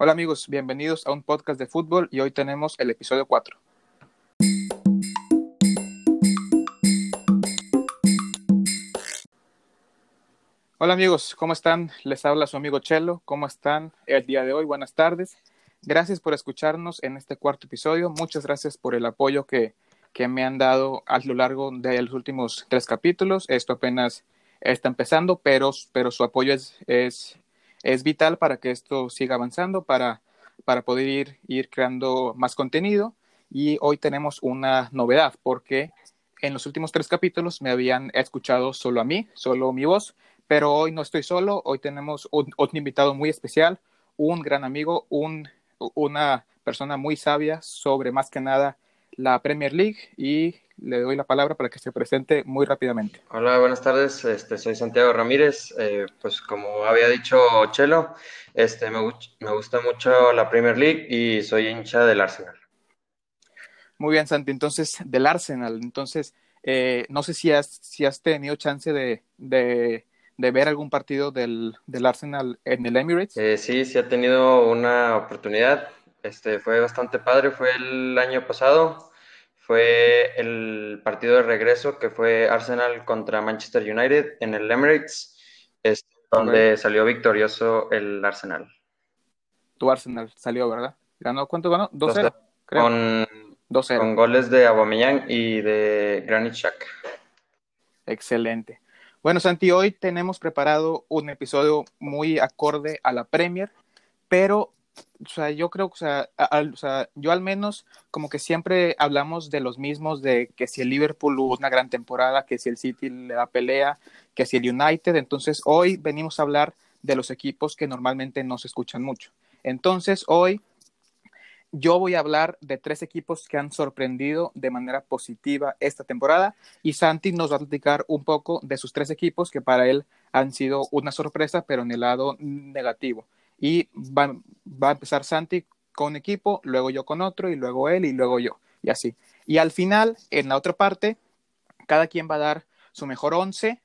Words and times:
Hola 0.00 0.12
amigos, 0.12 0.46
bienvenidos 0.46 1.04
a 1.08 1.10
un 1.10 1.24
podcast 1.24 1.58
de 1.58 1.66
fútbol 1.66 2.08
y 2.12 2.20
hoy 2.20 2.30
tenemos 2.30 2.76
el 2.78 2.90
episodio 2.90 3.26
4. 3.26 3.58
Hola 10.78 10.94
amigos, 10.94 11.34
¿cómo 11.34 11.52
están? 11.52 11.90
Les 12.04 12.24
habla 12.24 12.46
su 12.46 12.56
amigo 12.56 12.78
Chelo. 12.78 13.22
¿Cómo 13.24 13.48
están 13.48 13.90
el 14.06 14.24
día 14.24 14.44
de 14.44 14.52
hoy? 14.52 14.64
Buenas 14.64 14.94
tardes. 14.94 15.36
Gracias 15.82 16.20
por 16.20 16.32
escucharnos 16.32 17.02
en 17.02 17.16
este 17.16 17.36
cuarto 17.36 17.66
episodio. 17.66 18.08
Muchas 18.08 18.46
gracias 18.46 18.78
por 18.78 18.94
el 18.94 19.04
apoyo 19.04 19.46
que, 19.46 19.74
que 20.12 20.28
me 20.28 20.44
han 20.44 20.58
dado 20.58 21.02
a 21.06 21.18
lo 21.18 21.34
largo 21.34 21.72
de 21.72 22.00
los 22.02 22.14
últimos 22.14 22.66
tres 22.68 22.86
capítulos. 22.86 23.46
Esto 23.48 23.72
apenas 23.72 24.22
está 24.60 24.86
empezando, 24.86 25.40
pero, 25.40 25.72
pero 25.90 26.12
su 26.12 26.22
apoyo 26.22 26.54
es, 26.54 26.78
es, 26.86 27.36
es 27.82 28.02
vital 28.02 28.38
para 28.38 28.58
que 28.58 28.70
esto 28.70 29.10
siga 29.10 29.34
avanzando, 29.34 29.84
para, 29.84 30.22
para 30.64 30.82
poder 30.82 31.08
ir, 31.08 31.38
ir 31.46 31.70
creando 31.70 32.34
más 32.36 32.54
contenido. 32.54 33.14
Y 33.50 33.78
hoy 33.80 33.96
tenemos 33.96 34.38
una 34.42 34.88
novedad, 34.92 35.34
porque 35.42 35.92
en 36.40 36.52
los 36.52 36.66
últimos 36.66 36.92
tres 36.92 37.08
capítulos 37.08 37.62
me 37.62 37.70
habían 37.70 38.10
escuchado 38.14 38.72
solo 38.72 39.00
a 39.00 39.04
mí, 39.04 39.28
solo 39.34 39.72
mi 39.72 39.84
voz, 39.84 40.14
pero 40.46 40.74
hoy 40.74 40.92
no 40.92 41.02
estoy 41.02 41.22
solo, 41.22 41.62
hoy 41.64 41.78
tenemos 41.78 42.28
un, 42.30 42.50
invitado 42.72 43.14
muy 43.14 43.28
especial, 43.28 43.80
un 44.16 44.40
gran 44.40 44.64
amigo, 44.64 45.06
un, 45.08 45.48
una 45.78 46.46
persona 46.64 46.96
muy 46.96 47.16
sabia 47.16 47.60
sobre 47.62 48.12
más 48.12 48.30
que 48.30 48.40
nada 48.40 48.76
la 49.18 49.42
Premier 49.42 49.74
League 49.74 49.98
y 50.16 50.54
le 50.80 51.00
doy 51.00 51.16
la 51.16 51.24
palabra 51.24 51.56
para 51.56 51.68
que 51.68 51.80
se 51.80 51.90
presente 51.90 52.44
muy 52.44 52.64
rápidamente. 52.64 53.20
Hola, 53.30 53.58
buenas 53.58 53.82
tardes. 53.82 54.24
Este, 54.24 54.56
soy 54.56 54.76
Santiago 54.76 55.12
Ramírez. 55.12 55.74
Eh, 55.76 56.06
pues 56.22 56.40
como 56.40 56.84
había 56.84 57.08
dicho 57.08 57.36
Chelo, 57.72 58.14
este, 58.54 58.88
me, 58.90 59.00
me, 59.40 59.52
gusta 59.52 59.80
mucho 59.80 60.32
la 60.32 60.48
Premier 60.48 60.78
League 60.78 61.06
y 61.10 61.42
soy 61.42 61.66
hincha 61.66 62.06
del 62.06 62.20
Arsenal. 62.20 62.54
Muy 63.98 64.12
bien, 64.12 64.28
Santi. 64.28 64.52
Entonces, 64.52 64.96
del 65.04 65.26
Arsenal. 65.26 65.80
Entonces, 65.82 66.34
eh, 66.62 67.04
no 67.08 67.24
sé 67.24 67.34
si 67.34 67.50
has, 67.50 67.66
si 67.82 68.04
has 68.04 68.22
tenido 68.22 68.54
chance 68.54 68.92
de, 68.92 69.24
de, 69.36 70.06
de 70.36 70.50
ver 70.52 70.68
algún 70.68 70.90
partido 70.90 71.32
del, 71.32 71.74
del, 71.86 72.06
Arsenal 72.06 72.60
en 72.64 72.86
el 72.86 72.96
Emirates. 72.96 73.36
Eh, 73.36 73.56
sí, 73.56 73.84
sí 73.84 73.98
he 73.98 74.04
tenido 74.04 74.70
una 74.70 75.16
oportunidad. 75.16 75.88
Este, 76.22 76.60
fue 76.60 76.78
bastante 76.78 77.18
padre. 77.18 77.50
Fue 77.50 77.74
el 77.74 78.16
año 78.16 78.46
pasado 78.46 79.07
fue 79.68 80.32
el 80.40 81.02
partido 81.04 81.36
de 81.36 81.42
regreso 81.42 81.98
que 81.98 82.08
fue 82.08 82.48
Arsenal 82.48 83.04
contra 83.04 83.42
Manchester 83.42 83.82
United 83.82 84.38
en 84.40 84.54
el 84.54 84.70
Emirates, 84.70 85.36
es 85.82 86.06
donde 86.32 86.68
okay. 86.68 86.76
salió 86.78 87.04
victorioso 87.04 87.90
el 87.90 88.24
Arsenal. 88.24 88.66
Tu 89.76 89.90
Arsenal 89.90 90.32
salió, 90.34 90.70
¿verdad? 90.70 90.96
¿Ganó 91.20 91.46
cuánto 91.46 91.68
ganó? 91.68 91.90
2-0. 91.90 92.34
Con, 92.64 93.26
2-0. 93.68 93.98
Con 93.98 94.16
goles 94.16 94.48
de 94.48 94.66
Aubameyang 94.66 95.26
y 95.28 95.60
de 95.60 96.24
Granit 96.26 96.54
Xhaka. 96.54 96.86
Excelente. 98.06 98.80
Bueno, 99.22 99.38
Santi, 99.38 99.70
hoy 99.70 99.90
tenemos 99.90 100.38
preparado 100.38 101.04
un 101.08 101.28
episodio 101.28 101.84
muy 101.98 102.38
acorde 102.38 103.00
a 103.02 103.12
la 103.12 103.24
Premier, 103.24 103.70
pero 104.28 104.72
o 105.24 105.28
sea, 105.28 105.50
yo 105.50 105.68
creo, 105.68 105.86
o 105.86 105.96
sea, 105.96 106.28
al, 106.36 106.74
yo 107.14 107.32
al 107.32 107.40
menos 107.40 107.86
como 108.10 108.28
que 108.28 108.38
siempre 108.38 108.94
hablamos 108.98 109.50
de 109.50 109.60
los 109.60 109.78
mismos, 109.78 110.22
de 110.22 110.50
que 110.56 110.66
si 110.66 110.82
el 110.82 110.90
Liverpool 110.90 111.38
hubo 111.38 111.56
una 111.56 111.68
gran 111.68 111.90
temporada, 111.90 112.46
que 112.46 112.58
si 112.58 112.68
el 112.68 112.76
City 112.76 113.08
le 113.10 113.34
da 113.34 113.46
pelea, 113.46 113.98
que 114.34 114.46
si 114.46 114.56
el 114.56 114.70
United, 114.70 115.16
entonces 115.16 115.62
hoy 115.64 115.96
venimos 115.96 116.38
a 116.38 116.42
hablar 116.42 116.74
de 117.02 117.16
los 117.16 117.30
equipos 117.30 117.76
que 117.76 117.88
normalmente 117.88 118.44
no 118.44 118.58
se 118.58 118.68
escuchan 118.68 119.02
mucho. 119.02 119.32
Entonces 119.64 120.24
hoy 120.28 120.60
yo 121.72 121.98
voy 121.98 122.14
a 122.14 122.20
hablar 122.20 122.56
de 122.60 122.78
tres 122.78 123.02
equipos 123.02 123.46
que 123.46 123.58
han 123.58 123.72
sorprendido 123.72 124.52
de 124.54 124.70
manera 124.70 125.02
positiva 125.02 125.76
esta 125.80 126.04
temporada 126.04 126.54
y 126.82 126.94
Santi 126.94 127.32
nos 127.32 127.52
va 127.52 127.56
a 127.56 127.60
platicar 127.60 128.04
un 128.08 128.24
poco 128.24 128.60
de 128.62 128.76
sus 128.76 128.92
tres 128.92 129.10
equipos 129.10 129.50
que 129.50 129.60
para 129.60 129.88
él 129.88 130.04
han 130.32 130.52
sido 130.52 130.86
una 130.92 131.12
sorpresa, 131.12 131.62
pero 131.62 131.82
en 131.82 131.90
el 131.90 132.00
lado 132.00 132.36
negativo 132.38 133.26
y 133.58 133.88
va, 133.94 134.36
va, 134.66 134.88
a 134.88 134.92
empezar 134.92 135.24
Santi 135.24 135.64
con 135.92 136.16
equipo, 136.16 136.60
luego 136.64 136.90
yo 136.90 137.04
con 137.04 137.20
otro, 137.20 137.50
y 137.50 137.56
luego 137.56 137.88
él, 137.88 138.04
y 138.04 138.12
luego 138.12 138.38
yo, 138.38 138.58
y 138.82 138.90
así. 138.90 139.14
Y 139.46 139.58
al 139.58 139.70
final, 139.70 140.16
en 140.30 140.48
la 140.48 140.56
otra 140.56 140.72
parte, 140.72 141.16
cada 141.86 142.06
quien 142.06 142.28
va 142.30 142.36
a 142.36 142.38
dar 142.38 142.66
su 142.92 143.06
mejor 143.06 143.34
once 143.34 143.80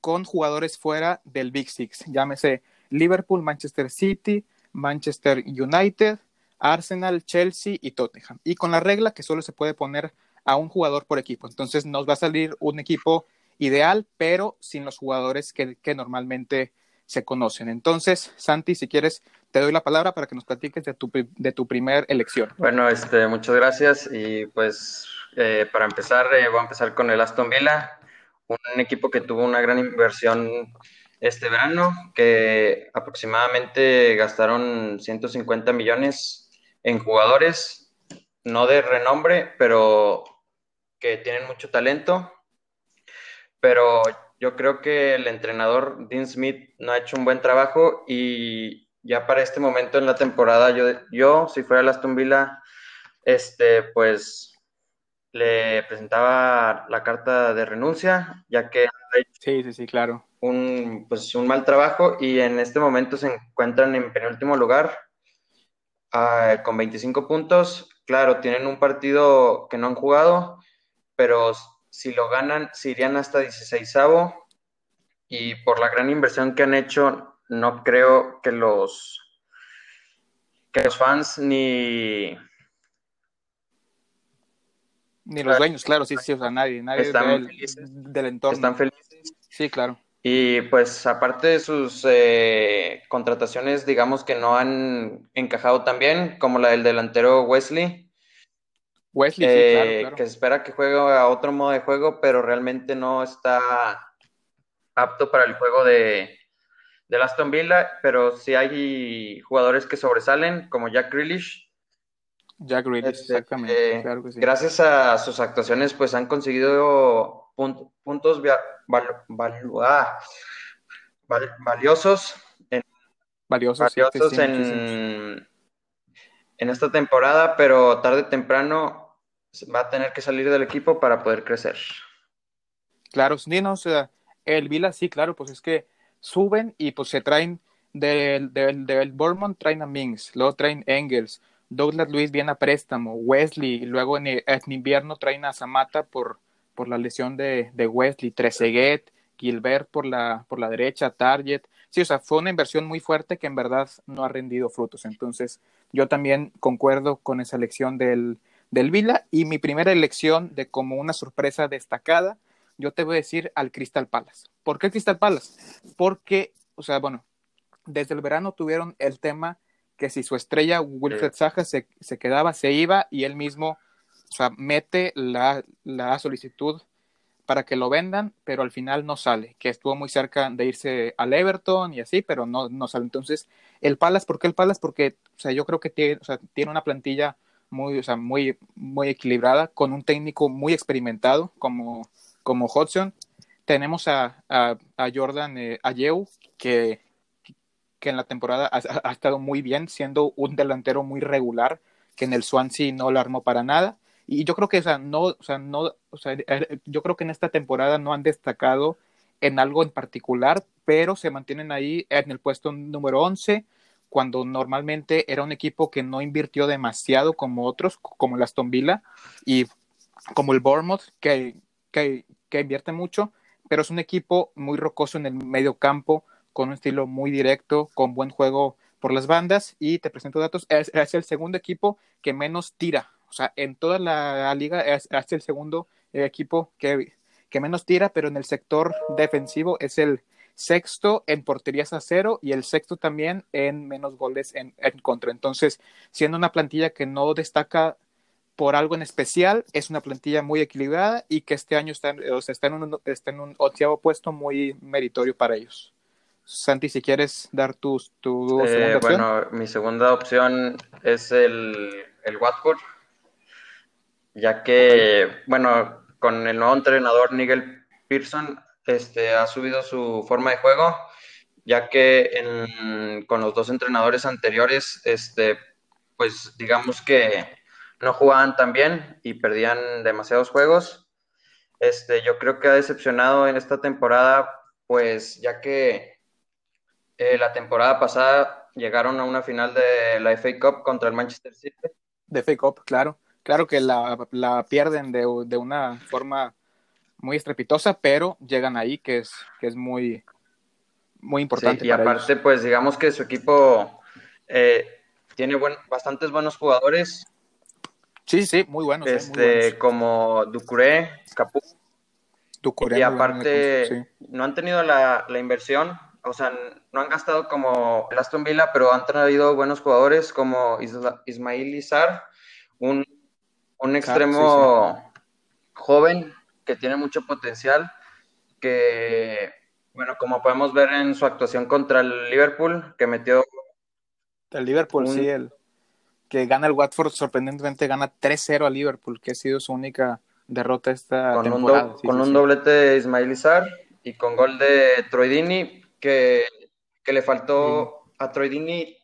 con 0.00 0.24
jugadores 0.24 0.78
fuera 0.78 1.20
del 1.24 1.50
Big 1.50 1.70
Six, 1.70 2.04
llámese 2.06 2.62
Liverpool, 2.90 3.42
Manchester 3.42 3.90
City, 3.90 4.44
Manchester 4.72 5.42
United, 5.46 6.18
Arsenal, 6.58 7.24
Chelsea 7.24 7.76
y 7.80 7.92
Tottenham. 7.92 8.38
Y 8.44 8.54
con 8.54 8.70
la 8.70 8.80
regla 8.80 9.12
que 9.12 9.22
solo 9.22 9.42
se 9.42 9.52
puede 9.52 9.74
poner 9.74 10.12
a 10.44 10.56
un 10.56 10.68
jugador 10.68 11.06
por 11.06 11.18
equipo. 11.18 11.48
Entonces 11.48 11.86
nos 11.86 12.08
va 12.08 12.14
a 12.14 12.16
salir 12.16 12.54
un 12.60 12.78
equipo 12.78 13.26
ideal, 13.58 14.06
pero 14.16 14.56
sin 14.60 14.84
los 14.84 14.98
jugadores 14.98 15.52
que, 15.52 15.76
que 15.76 15.94
normalmente 15.94 16.72
se 17.06 17.24
conocen. 17.24 17.68
Entonces, 17.68 18.32
Santi, 18.36 18.74
si 18.74 18.88
quieres, 18.88 19.22
te 19.50 19.60
doy 19.60 19.72
la 19.72 19.82
palabra 19.82 20.12
para 20.12 20.26
que 20.26 20.34
nos 20.34 20.44
platiques 20.44 20.84
de 20.84 20.94
tu, 20.94 21.10
de 21.12 21.52
tu 21.52 21.66
primer 21.66 22.04
elección. 22.08 22.52
Bueno, 22.58 22.88
este, 22.88 23.26
muchas 23.26 23.54
gracias 23.54 24.08
y 24.12 24.46
pues 24.46 25.06
eh, 25.36 25.68
para 25.72 25.84
empezar, 25.84 26.26
eh, 26.34 26.48
voy 26.48 26.58
a 26.58 26.62
empezar 26.62 26.94
con 26.94 27.10
el 27.10 27.20
Aston 27.20 27.48
Villa, 27.48 27.98
un 28.48 28.80
equipo 28.80 29.10
que 29.10 29.20
tuvo 29.20 29.44
una 29.44 29.60
gran 29.60 29.78
inversión 29.78 30.72
este 31.20 31.48
verano, 31.48 32.12
que 32.14 32.90
aproximadamente 32.92 34.14
gastaron 34.16 34.98
150 35.00 35.72
millones 35.72 36.50
en 36.82 36.98
jugadores, 36.98 37.94
no 38.44 38.66
de 38.66 38.82
renombre, 38.82 39.54
pero 39.58 40.24
que 40.98 41.16
tienen 41.18 41.46
mucho 41.46 41.70
talento. 41.70 42.32
Pero 43.60 44.02
yo 44.38 44.56
creo 44.56 44.80
que 44.80 45.14
el 45.14 45.26
entrenador 45.26 46.08
Dean 46.08 46.26
Smith 46.26 46.74
no 46.78 46.92
ha 46.92 46.98
hecho 46.98 47.16
un 47.16 47.24
buen 47.24 47.40
trabajo 47.40 48.04
y 48.06 48.88
ya 49.02 49.26
para 49.26 49.42
este 49.42 49.60
momento 49.60 49.98
en 49.98 50.06
la 50.06 50.16
temporada, 50.16 50.70
yo, 50.70 50.86
yo 51.10 51.48
si 51.48 51.62
fuera 51.62 51.80
el 51.80 51.88
Aston 51.88 52.16
Villa, 52.16 52.62
este, 53.22 53.82
pues 53.94 54.52
le 55.32 55.82
presentaba 55.84 56.86
la 56.88 57.02
carta 57.02 57.54
de 57.54 57.64
renuncia, 57.64 58.44
ya 58.48 58.70
que 58.70 58.88
sí, 59.40 59.62
sí, 59.62 59.72
sí, 59.72 59.86
claro. 59.86 60.26
un, 60.40 61.06
pues, 61.08 61.34
un 61.34 61.46
mal 61.46 61.64
trabajo 61.64 62.16
y 62.20 62.40
en 62.40 62.58
este 62.58 62.80
momento 62.80 63.16
se 63.16 63.34
encuentran 63.34 63.94
en 63.94 64.12
penúltimo 64.12 64.56
lugar 64.56 64.98
uh, 66.14 66.62
con 66.62 66.76
25 66.76 67.28
puntos. 67.28 67.90
Claro, 68.06 68.40
tienen 68.40 68.66
un 68.66 68.78
partido 68.78 69.68
que 69.68 69.78
no 69.78 69.88
han 69.88 69.94
jugado, 69.94 70.58
pero 71.16 71.52
si 71.96 72.12
lo 72.12 72.28
ganan, 72.28 72.68
se 72.74 72.90
irían 72.90 73.16
hasta 73.16 73.38
16 73.38 73.94
y 75.28 75.54
por 75.64 75.80
la 75.80 75.88
gran 75.88 76.10
inversión 76.10 76.54
que 76.54 76.62
han 76.62 76.74
hecho, 76.74 77.38
no 77.48 77.82
creo 77.84 78.42
que 78.42 78.52
los 78.52 79.18
que 80.72 80.82
los 80.82 80.94
fans 80.94 81.38
ni 81.38 82.36
ni 85.24 85.42
los 85.42 85.56
dueños, 85.56 85.84
claro, 85.84 86.04
sí, 86.04 86.16
sí, 86.20 86.34
o 86.34 86.38
sea, 86.38 86.50
nadie, 86.50 86.82
nadie 86.82 87.00
están 87.00 87.28
del, 87.28 87.46
felices, 87.46 87.88
del 87.90 88.26
entorno. 88.26 88.56
Están 88.56 88.76
felices. 88.76 89.34
Sí, 89.48 89.70
claro. 89.70 89.98
Y 90.22 90.60
pues 90.62 91.06
aparte 91.06 91.46
de 91.46 91.60
sus 91.60 92.04
eh, 92.06 93.04
contrataciones, 93.08 93.86
digamos 93.86 94.22
que 94.22 94.34
no 94.34 94.58
han 94.58 95.30
encajado 95.32 95.82
tan 95.82 95.98
bien, 95.98 96.38
como 96.38 96.58
la 96.58 96.68
del 96.68 96.82
delantero 96.82 97.44
Wesley, 97.44 98.05
Wesley, 99.16 99.48
eh, 99.48 99.50
sí, 99.50 99.72
claro, 99.72 100.00
claro. 100.00 100.16
que 100.16 100.24
se 100.24 100.32
espera 100.32 100.62
que 100.62 100.72
juegue 100.72 100.94
a 100.94 101.26
otro 101.28 101.50
modo 101.50 101.70
de 101.70 101.80
juego, 101.80 102.20
pero 102.20 102.42
realmente 102.42 102.94
no 102.94 103.22
está 103.22 104.12
apto 104.94 105.30
para 105.30 105.44
el 105.44 105.54
juego 105.54 105.84
de, 105.84 106.38
de 107.08 107.16
Aston 107.16 107.50
Villa, 107.50 107.98
pero 108.02 108.36
sí 108.36 108.54
hay 108.54 109.40
jugadores 109.40 109.86
que 109.86 109.96
sobresalen, 109.96 110.68
como 110.68 110.88
Jack 110.88 111.10
Grealish. 111.10 111.66
Jack 112.58 112.84
Grealish, 112.84 113.12
este, 113.12 113.32
exactamente. 113.32 113.96
Eh, 113.96 114.02
claro 114.02 114.22
que 114.22 114.32
sí. 114.32 114.38
Gracias 114.38 114.80
a 114.80 115.16
sus 115.16 115.40
actuaciones, 115.40 115.94
pues 115.94 116.12
han 116.12 116.26
conseguido 116.26 117.52
punt 117.56 117.90
puntos 118.04 118.42
val 118.86 119.06
val 119.28 119.62
ah, 119.82 120.18
valiosos, 121.64 122.34
en, 122.68 122.82
valiosos, 123.48 123.94
valiosos 123.96 124.30
sí, 124.30 124.40
en, 124.42 125.48
en 126.58 126.68
esta 126.68 126.92
temporada, 126.92 127.56
pero 127.56 128.02
tarde 128.02 128.20
o 128.20 128.26
temprano 128.26 129.05
va 129.74 129.80
a 129.80 129.90
tener 129.90 130.12
que 130.12 130.20
salir 130.20 130.50
del 130.50 130.62
equipo 130.62 131.00
para 131.00 131.22
poder 131.22 131.44
crecer. 131.44 131.76
Claro, 133.12 133.38
sí, 133.38 133.60
no, 133.60 133.72
o 133.72 133.76
sea, 133.76 134.10
el 134.44 134.68
Vila 134.68 134.92
sí, 134.92 135.08
claro, 135.08 135.34
pues 135.34 135.50
es 135.50 135.60
que 135.60 135.86
suben 136.20 136.74
y 136.78 136.92
pues 136.92 137.08
se 137.08 137.20
traen 137.20 137.60
del, 137.92 138.52
del, 138.52 138.86
del 138.86 139.14
traen 139.58 139.82
a 139.82 139.86
Mings, 139.86 140.34
luego 140.34 140.54
traen 140.54 140.84
Engels, 140.86 141.40
Douglas 141.68 142.10
Luis 142.10 142.30
viene 142.30 142.52
a 142.52 142.56
préstamo, 142.56 143.14
Wesley, 143.14 143.80
luego 143.86 144.18
en, 144.18 144.42
invierno 144.66 145.16
traen 145.16 145.44
a 145.44 145.52
Zamata 145.52 146.04
por, 146.04 146.38
por 146.74 146.88
la 146.88 146.98
lesión 146.98 147.36
de, 147.36 147.70
de 147.74 147.86
Wesley, 147.86 148.30
Trezeguet, 148.30 149.10
Gilbert 149.38 149.88
por 149.90 150.06
la, 150.06 150.44
por 150.48 150.58
la 150.58 150.68
derecha, 150.68 151.10
Target, 151.10 151.62
sí, 151.90 152.02
o 152.02 152.04
sea, 152.04 152.18
fue 152.18 152.38
una 152.38 152.50
inversión 152.50 152.86
muy 152.86 153.00
fuerte 153.00 153.38
que 153.38 153.46
en 153.46 153.54
verdad 153.54 153.88
no 154.06 154.24
ha 154.24 154.28
rendido 154.28 154.68
frutos. 154.68 155.04
Entonces, 155.04 155.60
yo 155.92 156.08
también 156.08 156.52
concuerdo 156.60 157.16
con 157.16 157.40
esa 157.40 157.56
elección 157.56 157.98
del, 157.98 158.38
del 158.70 158.90
Vila 158.90 159.26
y 159.30 159.44
mi 159.44 159.58
primera 159.58 159.92
elección 159.92 160.54
de 160.54 160.68
como 160.68 160.96
una 160.96 161.12
sorpresa 161.12 161.68
destacada, 161.68 162.38
yo 162.78 162.92
te 162.92 163.04
voy 163.04 163.16
a 163.16 163.16
decir 163.16 163.52
al 163.54 163.70
Crystal 163.72 164.08
Palace. 164.08 164.46
¿Por 164.62 164.78
qué 164.78 164.90
Crystal 164.90 165.18
Palace? 165.18 165.54
Porque, 165.96 166.52
o 166.74 166.82
sea, 166.82 166.98
bueno, 166.98 167.24
desde 167.86 168.14
el 168.14 168.20
verano 168.20 168.52
tuvieron 168.52 168.96
el 168.98 169.18
tema 169.18 169.58
que 169.96 170.10
si 170.10 170.22
su 170.22 170.36
estrella 170.36 170.80
Wilfred 170.80 171.32
Saja 171.32 171.64
se, 171.64 171.86
se 172.00 172.18
quedaba, 172.18 172.52
se 172.52 172.72
iba 172.72 173.06
y 173.10 173.24
él 173.24 173.34
mismo, 173.34 173.78
o 174.30 174.34
sea, 174.34 174.50
mete 174.56 175.12
la, 175.14 175.64
la 175.84 176.18
solicitud 176.18 176.82
para 177.46 177.64
que 177.64 177.76
lo 177.76 177.88
vendan, 177.88 178.34
pero 178.44 178.62
al 178.62 178.72
final 178.72 179.06
no 179.06 179.16
sale, 179.16 179.54
que 179.58 179.68
estuvo 179.68 179.94
muy 179.94 180.08
cerca 180.08 180.50
de 180.50 180.64
irse 180.66 181.14
al 181.16 181.32
Everton 181.32 181.94
y 181.94 182.00
así, 182.00 182.20
pero 182.20 182.44
no, 182.44 182.68
no 182.68 182.88
sale. 182.88 183.04
Entonces, 183.04 183.48
el 183.80 183.96
Palace, 183.96 184.26
¿por 184.26 184.38
qué 184.38 184.48
el 184.48 184.54
Palace? 184.54 184.80
Porque, 184.80 185.16
o 185.36 185.38
sea, 185.38 185.52
yo 185.52 185.64
creo 185.64 185.80
que 185.80 185.88
tiene, 185.88 186.18
o 186.20 186.24
sea, 186.24 186.38
tiene 186.52 186.72
una 186.72 186.84
plantilla 186.84 187.36
muy, 187.70 187.98
o 187.98 188.02
sea, 188.02 188.16
muy, 188.16 188.58
muy 188.74 189.08
equilibrada, 189.08 189.68
con 189.68 189.92
un 189.92 190.02
técnico 190.02 190.48
muy 190.48 190.72
experimentado 190.72 191.52
como, 191.58 192.08
como 192.42 192.66
Hudson. 192.66 193.14
Tenemos 193.64 194.08
a, 194.08 194.44
a, 194.48 194.76
Jordan 195.14 195.58
eh, 195.58 195.80
que, 196.58 197.00
que 197.98 198.10
en 198.10 198.16
la 198.16 198.24
temporada 198.24 198.70
ha, 198.72 199.10
estado 199.12 199.38
muy 199.38 199.62
bien, 199.62 199.88
siendo 199.88 200.32
un 200.36 200.56
delantero 200.56 201.02
muy 201.02 201.20
regular, 201.20 201.80
que 202.14 202.24
en 202.24 202.32
el 202.32 202.42
Swansea 202.42 202.92
no 202.92 203.10
lo 203.10 203.20
armó 203.20 203.42
para 203.42 203.62
nada. 203.62 203.98
Y 204.26 204.44
yo 204.44 204.54
creo 204.54 204.68
que, 204.68 204.78
o 204.78 204.98
no, 204.98 205.22
o 205.22 205.42
sea, 205.42 205.58
no, 205.58 205.92
o 206.10 206.16
sea, 206.16 206.32
eh, 206.34 206.78
yo 206.84 207.02
creo 207.02 207.16
que 207.16 207.24
en 207.24 207.30
esta 207.30 207.48
temporada 207.48 207.98
no 207.98 208.12
han 208.12 208.22
destacado 208.22 208.98
en 209.40 209.58
algo 209.58 209.82
en 209.82 209.90
particular, 209.90 210.64
pero 210.84 211.16
se 211.16 211.30
mantienen 211.30 211.72
ahí 211.72 212.06
en 212.08 212.30
el 212.30 212.38
puesto 212.38 212.72
número 212.72 213.22
11, 213.22 213.64
cuando 214.16 214.46
normalmente 214.46 215.30
era 215.30 215.42
un 215.42 215.52
equipo 215.52 215.90
que 215.90 216.02
no 216.02 216.22
invirtió 216.22 216.66
demasiado 216.66 217.34
como 217.34 217.66
otros, 217.66 217.98
como 218.00 218.36
el 218.36 218.42
Aston 218.42 218.70
Villa 218.70 219.02
y 219.44 219.66
como 220.32 220.54
el 220.54 220.60
Bournemouth, 220.60 221.02
que, 221.20 221.56
que, 221.90 222.24
que 222.48 222.60
invierte 222.60 222.92
mucho, 222.92 223.34
pero 223.68 223.82
es 223.82 223.90
un 223.90 223.98
equipo 223.98 224.52
muy 224.54 224.78
rocoso 224.78 225.18
en 225.18 225.26
el 225.26 225.34
medio 225.34 225.74
campo, 225.74 226.24
con 226.54 226.68
un 226.68 226.74
estilo 226.76 227.06
muy 227.06 227.30
directo, 227.30 227.90
con 227.92 228.14
buen 228.14 228.30
juego 228.30 228.78
por 229.00 229.12
las 229.12 229.26
bandas, 229.26 229.76
y 229.78 229.98
te 229.98 230.08
presento 230.08 230.40
datos, 230.40 230.64
es, 230.70 230.90
es 230.94 231.12
el 231.12 231.24
segundo 231.24 231.58
equipo 231.58 231.98
que 232.22 232.32
menos 232.32 232.72
tira. 232.72 233.10
O 233.28 233.34
sea, 233.34 233.52
en 233.54 233.76
toda 233.76 233.98
la 233.98 234.54
liga 234.54 234.80
es, 234.80 235.08
es 235.10 235.32
el 235.32 235.42
segundo 235.42 235.88
equipo 236.14 236.72
que, 236.78 237.12
que, 237.50 237.60
menos 237.60 237.84
tira, 237.84 238.08
pero 238.08 238.28
en 238.28 238.38
el 238.38 238.46
sector 238.46 238.94
defensivo 239.18 239.76
es 239.78 239.98
el 239.98 240.22
sexto 240.56 241.22
en 241.28 241.44
porterías 241.44 241.92
a 241.92 242.00
cero 242.00 242.40
y 242.42 242.50
el 242.50 242.64
sexto 242.64 242.96
también 242.96 243.44
en 243.52 243.86
menos 243.86 244.16
goles 244.16 244.52
en, 244.56 244.74
en 244.78 244.98
contra. 244.98 245.30
Entonces, 245.30 245.78
siendo 246.10 246.36
una 246.36 246.50
plantilla 246.50 246.90
que 246.90 247.06
no 247.06 247.32
destaca 247.34 247.96
por 248.56 248.74
algo 248.74 248.96
en 248.96 249.02
especial, 249.02 249.64
es 249.72 249.90
una 249.90 250.00
plantilla 250.00 250.42
muy 250.42 250.60
equilibrada 250.60 251.24
y 251.28 251.42
que 251.42 251.54
este 251.54 251.76
año 251.76 251.92
está, 251.92 252.16
o 252.32 252.42
sea, 252.42 252.52
está 252.52 252.66
en 252.66 252.72
un, 252.72 252.98
está 253.04 253.30
en 253.30 253.38
un 253.40 253.54
onceavo 253.58 254.00
puesto 254.00 254.32
muy 254.32 254.76
meritorio 254.80 255.36
para 255.36 255.54
ellos. 255.54 255.92
Santi, 256.44 256.88
si 256.88 257.02
quieres 257.02 257.48
dar 257.52 257.74
tu, 257.74 258.00
tu 258.20 258.64
eh, 258.64 258.68
segunda 258.68 258.96
opción. 258.96 259.20
Bueno, 259.20 259.46
mi 259.52 259.66
segunda 259.66 260.12
opción 260.12 260.76
es 261.02 261.30
el, 261.32 261.90
el 262.24 262.36
Watford 262.38 262.78
ya 264.36 264.62
que, 264.62 265.28
bueno, 265.46 266.02
con 266.18 266.46
el 266.46 266.58
nuevo 266.58 266.74
entrenador 266.74 267.32
Nigel 267.32 267.84
Pearson 268.06 268.60
este, 268.86 269.34
ha 269.34 269.46
subido 269.46 269.82
su 269.82 270.24
forma 270.26 270.50
de 270.50 270.58
juego, 270.58 270.96
ya 271.64 271.88
que 271.88 272.30
en, 272.34 273.26
con 273.26 273.40
los 273.40 273.54
dos 273.54 273.70
entrenadores 273.70 274.24
anteriores, 274.24 275.00
este, 275.04 275.58
pues 276.16 276.56
digamos 276.56 277.02
que 277.02 277.46
no 278.00 278.12
jugaban 278.12 278.56
tan 278.56 278.72
bien 278.72 279.18
y 279.22 279.34
perdían 279.34 280.04
demasiados 280.04 280.50
juegos. 280.50 281.08
Este, 281.80 282.22
yo 282.22 282.38
creo 282.38 282.60
que 282.60 282.68
ha 282.68 282.74
decepcionado 282.74 283.48
en 283.48 283.56
esta 283.56 283.80
temporada, 283.80 284.48
pues 284.86 285.40
ya 285.40 285.60
que 285.60 286.18
eh, 287.18 287.38
la 287.38 287.52
temporada 287.52 287.98
pasada 287.98 288.68
llegaron 288.74 289.18
a 289.18 289.24
una 289.24 289.42
final 289.42 289.74
de 289.74 290.20
la 290.20 290.36
FA 290.36 290.58
Cup 290.60 290.82
contra 290.82 291.08
el 291.08 291.14
Manchester 291.14 291.54
City. 291.54 291.76
De 292.26 292.42
FA 292.42 292.56
Cup, 292.56 292.82
claro. 292.84 293.18
Claro 293.42 293.68
que 293.68 293.80
la, 293.80 294.66
pierden 294.68 295.12
de, 295.12 295.20
de, 295.46 295.56
una 295.56 296.00
forma 296.08 296.52
muy 297.18 297.36
estrepitosa, 297.36 297.98
pero 298.00 298.36
llegan 298.46 298.76
ahí, 298.76 298.98
que 298.98 299.18
es, 299.18 299.30
que 299.60 299.66
es 299.66 299.76
muy, 299.76 300.24
muy 301.20 301.42
importante. 301.42 301.80
Sí, 301.82 301.88
y 301.88 301.90
aparte, 301.90 302.32
ellos. 302.32 302.42
pues 302.42 302.62
digamos 302.62 302.96
que 302.96 303.12
su 303.12 303.22
equipo 303.22 304.00
eh, 304.48 304.86
tiene 305.34 305.54
buen, 305.56 305.74
bastantes 305.88 306.30
buenos 306.30 306.56
jugadores. 306.56 307.26
Sí, 308.26 308.46
sí, 308.46 308.64
muy 308.68 308.84
buenos. 308.84 309.08
Este, 309.08 309.38
muy 309.38 309.54
buenos. 309.54 309.74
Como 309.74 310.44
Ducuré, 310.46 311.10
Capú. 311.34 311.60
Ducuré 312.62 312.98
y 312.98 313.02
aparte, 313.02 313.86
sí. 313.86 314.26
no 314.28 314.44
han 314.44 314.54
tenido 314.54 314.82
la, 314.82 315.24
la, 315.28 315.38
inversión, 315.38 315.96
o 316.24 316.32
sea, 316.32 316.52
no 316.90 317.00
han 317.00 317.08
gastado 317.08 317.48
como 317.48 318.08
el 318.10 318.18
Aston 318.18 318.42
Villa, 318.42 318.70
pero 318.72 318.92
han 318.92 319.06
traído 319.06 319.54
buenos 319.54 319.80
jugadores 319.80 320.32
como 320.32 320.80
Isla, 320.80 321.22
Ismail 321.26 321.74
Izar, 321.76 322.24
un 322.80 323.04
un 323.78 323.96
extremo 323.96 324.94
sí, 324.94 325.02
sí. 325.02 325.22
joven 325.74 326.34
que 326.66 326.76
tiene 326.76 326.96
mucho 326.96 327.24
potencial, 327.24 327.90
que, 328.60 329.52
bueno, 329.94 330.16
como 330.18 330.42
podemos 330.42 330.74
ver 330.74 330.92
en 330.92 331.14
su 331.14 331.24
actuación 331.24 331.64
contra 331.64 332.00
el 332.00 332.28
Liverpool, 332.28 332.94
que 332.98 333.06
metió... 333.06 333.44
El 334.50 334.64
Liverpool, 334.64 335.06
un... 335.06 335.14
sí, 335.14 335.28
el 335.28 335.50
que 336.28 336.46
gana 336.46 336.66
el 336.66 336.72
Watford, 336.72 337.12
sorprendentemente 337.12 337.86
gana 337.86 338.12
3-0 338.12 338.66
al 338.66 338.74
Liverpool, 338.74 339.20
que 339.20 339.32
ha 339.32 339.34
sido 339.34 339.60
su 339.60 339.72
única 339.72 340.20
derrota 340.46 340.90
esta 340.90 341.34
con 341.34 341.44
temporada. 341.44 341.84
Un 341.84 341.90
do, 341.90 341.98
sí, 341.98 342.06
con 342.06 342.20
un 342.20 342.32
doblete 342.32 342.70
de 342.70 342.96
Ismail 342.96 343.30
Izar 343.30 343.68
y 344.02 344.14
con 344.14 344.36
gol 344.36 344.58
de 344.58 345.04
Troidini, 345.10 345.82
que, 346.00 346.44
que 347.02 347.12
le 347.12 347.22
faltó 347.22 348.10
a 348.18 348.32
Troidini 348.32 348.96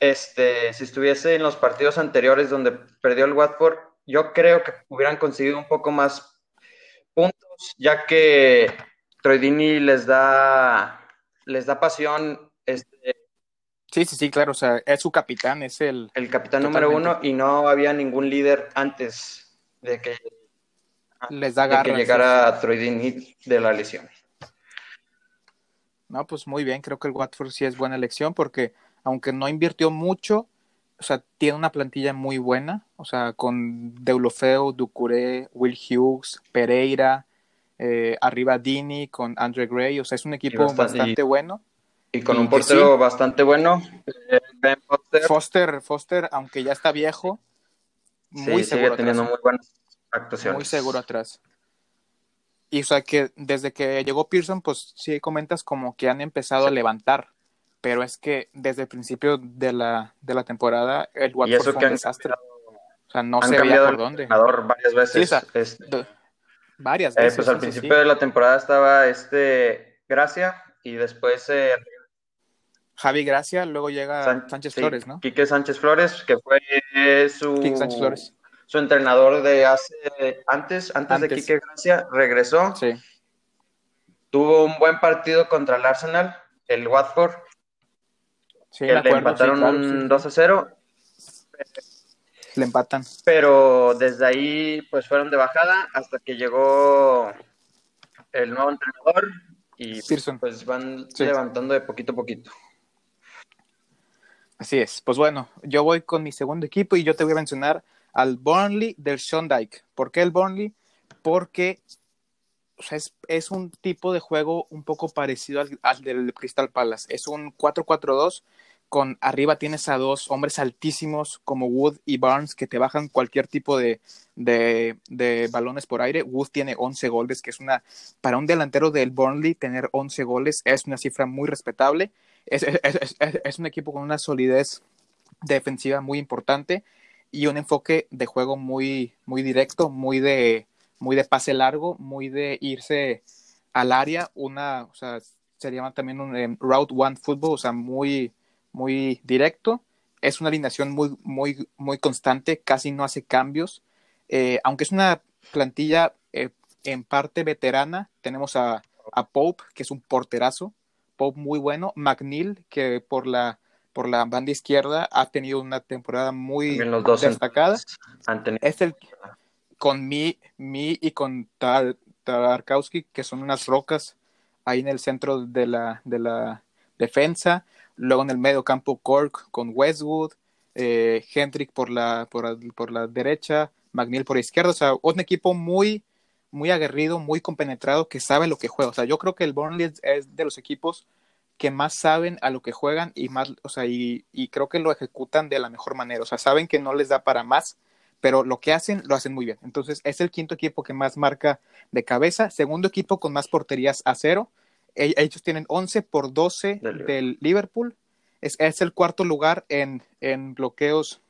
este, 0.00 0.72
si 0.72 0.84
estuviese 0.84 1.34
en 1.34 1.42
los 1.42 1.56
partidos 1.56 1.98
anteriores 1.98 2.50
donde 2.50 2.72
perdió 3.00 3.24
el 3.24 3.32
Watford, 3.32 3.78
yo 4.06 4.32
creo 4.32 4.62
que 4.62 4.72
hubieran 4.88 5.16
conseguido 5.16 5.58
un 5.58 5.66
poco 5.66 5.90
más 5.90 6.33
puntos, 7.14 7.74
ya 7.78 8.06
que 8.06 8.74
Troidini 9.22 9.80
les 9.80 10.06
da, 10.06 11.00
les 11.46 11.66
da 11.66 11.80
pasión. 11.80 12.50
Este, 12.66 13.16
sí, 13.90 14.04
sí, 14.04 14.16
sí, 14.16 14.30
claro, 14.30 14.50
o 14.50 14.54
sea, 14.54 14.82
es 14.84 15.00
su 15.00 15.10
capitán, 15.10 15.62
es 15.62 15.80
el... 15.80 16.10
El 16.14 16.28
capitán 16.28 16.62
totalmente. 16.62 16.88
número 16.88 16.96
uno 16.96 17.20
y 17.22 17.32
no 17.32 17.68
había 17.68 17.92
ningún 17.92 18.28
líder 18.28 18.68
antes 18.74 19.58
de 19.80 20.00
que, 20.00 20.18
les 21.30 21.54
da 21.54 21.66
garra, 21.66 21.82
de 21.82 21.90
que 21.90 21.96
llegara 21.96 22.54
sí. 22.54 22.60
Troidini 22.60 23.36
de 23.46 23.60
la 23.60 23.72
lesión. 23.72 24.08
No, 26.08 26.26
pues 26.26 26.46
muy 26.46 26.64
bien, 26.64 26.82
creo 26.82 26.98
que 26.98 27.08
el 27.08 27.14
Watford 27.14 27.50
sí 27.50 27.64
es 27.64 27.76
buena 27.76 27.96
elección 27.96 28.34
porque 28.34 28.74
aunque 29.04 29.32
no 29.32 29.48
invirtió 29.48 29.90
mucho, 29.90 30.48
o 31.04 31.06
sea, 31.06 31.22
tiene 31.36 31.58
una 31.58 31.70
plantilla 31.70 32.14
muy 32.14 32.38
buena, 32.38 32.86
o 32.96 33.04
sea, 33.04 33.34
con 33.34 33.94
Deulofeu, 34.02 34.72
Ducuré, 34.72 35.50
Will 35.52 35.76
Hughes, 35.76 36.40
Pereira, 36.50 37.26
eh, 37.78 38.16
arriba 38.22 38.58
Dini, 38.58 39.08
con 39.08 39.34
Andre 39.36 39.66
Gray, 39.66 40.00
o 40.00 40.04
sea, 40.06 40.16
es 40.16 40.24
un 40.24 40.32
equipo 40.32 40.62
bastante, 40.62 40.98
bastante 40.98 41.20
y, 41.20 41.24
bueno. 41.24 41.60
Y 42.10 42.22
con 42.22 42.36
y 42.36 42.40
un 42.40 42.48
portero 42.48 42.94
sí, 42.94 42.98
bastante 42.98 43.42
bueno, 43.42 43.82
Ben 44.54 44.80
Foster. 44.86 45.22
Foster. 45.24 45.82
Foster, 45.82 46.28
aunque 46.32 46.64
ya 46.64 46.72
está 46.72 46.90
viejo, 46.90 47.38
muy 48.30 48.64
sí, 48.64 48.70
seguro 48.70 48.86
sigue 48.86 48.96
teniendo 48.96 49.24
atrás. 49.24 49.36
muy 49.36 49.42
buenas 49.42 49.72
actuaciones. 50.10 50.56
Muy 50.56 50.64
seguro 50.64 50.98
atrás. 50.98 51.38
Y 52.70 52.80
o 52.80 52.84
sea 52.84 53.02
que 53.02 53.30
desde 53.36 53.74
que 53.74 54.02
llegó 54.04 54.30
Pearson, 54.30 54.62
pues 54.62 54.94
sí 54.96 55.20
comentas 55.20 55.62
como 55.62 55.96
que 55.96 56.08
han 56.08 56.22
empezado 56.22 56.62
sí. 56.62 56.68
a 56.68 56.70
levantar 56.70 57.33
pero 57.84 58.02
es 58.02 58.16
que 58.16 58.48
desde 58.54 58.82
el 58.82 58.88
principio 58.88 59.36
de 59.36 59.74
la, 59.74 60.14
de 60.22 60.32
la 60.32 60.42
temporada 60.42 61.10
el 61.12 61.36
Watford 61.36 61.74
fue 61.74 61.84
un 61.84 61.92
desastre. 61.92 62.30
Cambiado, 62.30 62.80
o 63.06 63.10
sea, 63.10 63.22
no 63.22 63.42
se 63.42 63.60
veía 63.60 63.84
por 63.84 63.98
dónde. 63.98 64.26
varias 64.26 64.94
veces. 64.94 65.12
Sí, 65.12 65.22
o 65.22 65.26
sea, 65.26 65.44
este, 65.52 66.06
varias 66.78 67.14
veces. 67.14 67.34
Eh, 67.34 67.36
pues 67.36 67.48
al 67.48 67.58
principio 67.58 67.92
sí. 67.92 67.98
de 67.98 68.04
la 68.06 68.18
temporada 68.18 68.56
estaba 68.56 69.06
este 69.06 70.00
Gracia 70.08 70.64
y 70.82 70.94
después 70.94 71.46
eh, 71.50 71.72
Javi 72.96 73.22
Gracia, 73.22 73.66
luego 73.66 73.90
llega 73.90 74.24
San, 74.24 74.48
Sánchez 74.48 74.74
Flores, 74.76 75.06
¿no? 75.06 75.20
Quique 75.20 75.44
Sánchez 75.44 75.78
Flores, 75.78 76.24
que 76.26 76.38
fue 76.38 76.60
su, 77.28 77.56
Sánchez 77.76 77.98
Flores. 77.98 78.34
su 78.64 78.78
entrenador 78.78 79.42
de 79.42 79.66
hace 79.66 79.94
antes, 80.46 80.90
antes, 80.94 81.12
antes. 81.12 81.20
de 81.20 81.36
Quique 81.36 81.60
Gracia, 81.62 82.06
regresó. 82.10 82.74
Sí. 82.76 82.94
Tuvo 84.30 84.64
un 84.64 84.78
buen 84.78 85.00
partido 85.00 85.50
contra 85.50 85.76
el 85.76 85.84
Arsenal, 85.84 86.34
el 86.66 86.88
Watford, 86.88 87.43
Sí, 88.74 88.86
que 88.86 88.92
le 88.92 89.10
empataron 89.10 89.56
sí, 89.56 89.60
claro, 89.62 89.78
un 89.78 90.00
sí. 90.00 90.08
2 90.08 90.26
a 90.26 90.30
0. 90.30 90.68
Le 92.56 92.64
empatan. 92.64 93.04
Pero 93.24 93.94
desde 93.94 94.26
ahí 94.26 94.82
pues 94.90 95.06
fueron 95.06 95.30
de 95.30 95.36
bajada 95.36 95.88
hasta 95.94 96.18
que 96.18 96.34
llegó 96.34 97.32
el 98.32 98.50
nuevo 98.50 98.70
entrenador, 98.70 99.30
y 99.76 100.00
pues 100.40 100.64
van 100.64 101.06
levantando 101.16 101.72
de 101.72 101.82
poquito 101.82 102.12
a 102.12 102.16
poquito. 102.16 102.50
Así 104.58 104.80
es. 104.80 105.00
Pues 105.02 105.18
bueno, 105.18 105.48
yo 105.62 105.84
voy 105.84 106.02
con 106.02 106.24
mi 106.24 106.32
segundo 106.32 106.66
equipo 106.66 106.96
y 106.96 107.04
yo 107.04 107.14
te 107.14 107.22
voy 107.22 107.32
a 107.32 107.36
mencionar 107.36 107.84
al 108.12 108.36
Burnley 108.38 108.96
del 108.98 109.20
Sean 109.20 109.46
Dyke. 109.46 109.84
¿Por 109.94 110.10
qué 110.10 110.22
el 110.22 110.32
Burnley? 110.32 110.74
Porque 111.22 111.80
es, 113.28 113.50
un 113.52 113.70
tipo 113.70 114.12
de 114.12 114.18
juego 114.18 114.66
un 114.70 114.82
poco 114.82 115.08
parecido 115.08 115.60
al, 115.60 115.78
al 115.82 116.02
del 116.02 116.34
Crystal 116.34 116.70
Palace. 116.70 117.14
Es 117.14 117.28
un 117.28 117.56
4-4-2 117.56 118.42
con 118.94 119.18
arriba 119.20 119.56
tienes 119.56 119.88
a 119.88 119.98
dos 119.98 120.30
hombres 120.30 120.60
altísimos 120.60 121.40
como 121.42 121.66
Wood 121.66 121.96
y 122.04 122.18
Barnes 122.18 122.54
que 122.54 122.68
te 122.68 122.78
bajan 122.78 123.08
cualquier 123.08 123.48
tipo 123.48 123.76
de, 123.76 123.98
balones 125.50 125.86
por 125.86 126.00
aire. 126.00 126.22
Wood 126.22 126.50
tiene 126.52 126.76
11 126.78 127.08
goles, 127.08 127.42
que 127.42 127.50
es 127.50 127.58
una, 127.58 127.82
para 128.20 128.38
un 128.38 128.46
delantero 128.46 128.92
del 128.92 129.10
Burnley, 129.10 129.56
tener 129.56 129.88
11 129.90 130.22
goles 130.22 130.62
es 130.64 130.84
una 130.86 130.96
cifra 130.96 131.26
muy 131.26 131.48
respetable. 131.48 132.12
Es, 132.46 133.58
un 133.58 133.66
equipo 133.66 133.92
con 133.92 134.02
una 134.02 134.16
solidez 134.16 134.80
defensiva 135.42 136.00
muy 136.00 136.20
importante 136.20 136.84
y 137.32 137.48
un 137.48 137.56
enfoque 137.56 138.06
de 138.12 138.26
juego 138.26 138.56
muy, 138.56 139.14
muy 139.26 139.42
directo, 139.42 139.90
muy 139.90 140.20
de, 140.20 140.68
muy 141.00 141.16
de 141.16 141.24
pase 141.24 141.52
largo, 141.52 141.96
muy 141.98 142.28
de 142.28 142.58
irse 142.60 143.24
al 143.72 143.90
área, 143.90 144.30
una, 144.36 144.84
o 144.84 144.94
sea, 144.94 145.18
se 145.56 145.72
llama 145.72 145.90
también 145.90 146.20
un 146.20 146.36
um, 146.36 146.56
route 146.60 146.94
one 146.96 147.16
football, 147.16 147.54
o 147.54 147.58
sea, 147.58 147.72
muy, 147.72 148.32
muy 148.74 149.20
directo. 149.24 149.82
Es 150.20 150.40
una 150.40 150.48
alineación 150.48 150.90
muy, 150.90 151.16
muy, 151.22 151.68
muy 151.78 151.98
constante, 151.98 152.58
casi 152.58 152.92
no 152.92 153.04
hace 153.04 153.22
cambios. 153.24 153.82
Eh, 154.28 154.60
aunque 154.64 154.84
es 154.84 154.92
una 154.92 155.22
plantilla 155.52 156.14
eh, 156.32 156.50
en 156.82 157.04
parte 157.04 157.44
veterana, 157.44 158.10
tenemos 158.20 158.56
a, 158.56 158.82
a, 159.12 159.26
Pope, 159.28 159.64
que 159.74 159.84
es 159.84 159.90
un 159.90 160.00
porterazo, 160.00 160.74
Pope 161.16 161.40
muy 161.40 161.58
bueno, 161.58 161.92
McNeil, 161.94 162.64
que 162.68 163.00
por 163.06 163.26
la, 163.26 163.58
por 163.92 164.08
la 164.08 164.24
banda 164.24 164.50
izquierda 164.50 165.08
ha 165.12 165.26
tenido 165.26 165.60
una 165.60 165.80
temporada 165.80 166.32
muy 166.32 166.78
destacada. 167.20 167.78
Es 168.60 168.80
el 168.80 168.94
con 169.78 170.08
mi, 170.08 170.38
mi 170.56 170.98
y 171.00 171.10
con 171.12 171.48
Tarkowski, 172.24 173.04
que 173.12 173.22
son 173.22 173.42
unas 173.42 173.66
rocas 173.66 174.16
ahí 174.64 174.80
en 174.80 174.88
el 174.88 174.98
centro 174.98 175.46
de 175.46 175.66
la, 175.66 176.00
de 176.04 176.18
la 176.18 176.62
defensa. 176.98 177.66
Luego 177.96 178.22
en 178.22 178.30
el 178.30 178.38
medio 178.38 178.64
campo 178.64 178.98
Cork 178.98 179.48
con 179.50 179.70
Westwood, 179.74 180.32
eh, 180.74 181.24
Hendrick 181.34 181.72
por 181.72 181.90
la, 181.90 182.28
por, 182.30 182.58
por, 182.74 182.90
la 182.90 183.06
derecha, 183.06 183.70
McNeil 183.92 184.24
por 184.24 184.36
la 184.36 184.40
izquierda. 184.40 184.70
O 184.70 184.74
sea, 184.74 184.94
un 185.02 185.20
equipo 185.20 185.54
muy, 185.54 186.04
muy 186.50 186.70
aguerrido, 186.70 187.18
muy 187.18 187.40
compenetrado, 187.40 188.08
que 188.08 188.20
sabe 188.20 188.46
lo 188.46 188.56
que 188.56 188.68
juega. 188.68 188.90
O 188.90 188.94
sea, 188.94 189.04
yo 189.04 189.18
creo 189.18 189.34
que 189.34 189.44
el 189.44 189.52
Burnley 189.52 189.92
es 190.02 190.36
de 190.36 190.44
los 190.44 190.58
equipos 190.58 191.06
que 191.56 191.70
más 191.70 191.94
saben 191.94 192.38
a 192.42 192.50
lo 192.50 192.62
que 192.62 192.72
juegan 192.72 193.12
y 193.14 193.28
más, 193.28 193.52
o 193.62 193.68
sea, 193.68 193.86
y, 193.86 194.24
y, 194.32 194.48
creo 194.48 194.68
que 194.68 194.80
lo 194.80 194.90
ejecutan 194.92 195.48
de 195.48 195.58
la 195.60 195.70
mejor 195.70 195.94
manera. 195.94 196.22
O 196.22 196.26
sea, 196.26 196.38
saben 196.38 196.66
que 196.66 196.80
no 196.80 196.94
les 196.94 197.08
da 197.08 197.22
para 197.24 197.44
más, 197.44 197.78
pero 198.20 198.42
lo 198.44 198.58
que 198.60 198.72
hacen, 198.72 199.02
lo 199.06 199.14
hacen 199.14 199.34
muy 199.34 199.44
bien. 199.44 199.58
Entonces, 199.62 200.00
es 200.04 200.20
el 200.20 200.30
quinto 200.30 200.54
equipo 200.54 200.82
que 200.82 200.92
más 200.94 201.16
marca 201.16 201.60
de 201.92 202.04
cabeza, 202.04 202.50
segundo 202.50 202.88
equipo 202.88 203.20
con 203.20 203.32
más 203.32 203.48
porterías 203.48 204.02
a 204.04 204.14
cero, 204.14 204.50
ellos 204.94 205.42
tienen 205.42 205.64
11 205.68 206.02
por 206.02 206.32
12 206.32 206.80
del, 207.06 207.38
Liverpool. 207.40 207.96
Es, 208.40 208.56
es, 208.58 208.80
el 208.80 208.92
cuarto 208.92 209.24
lugar 209.24 209.64
en, 209.68 210.02
en 210.20 210.54
bloqueos 210.54 211.20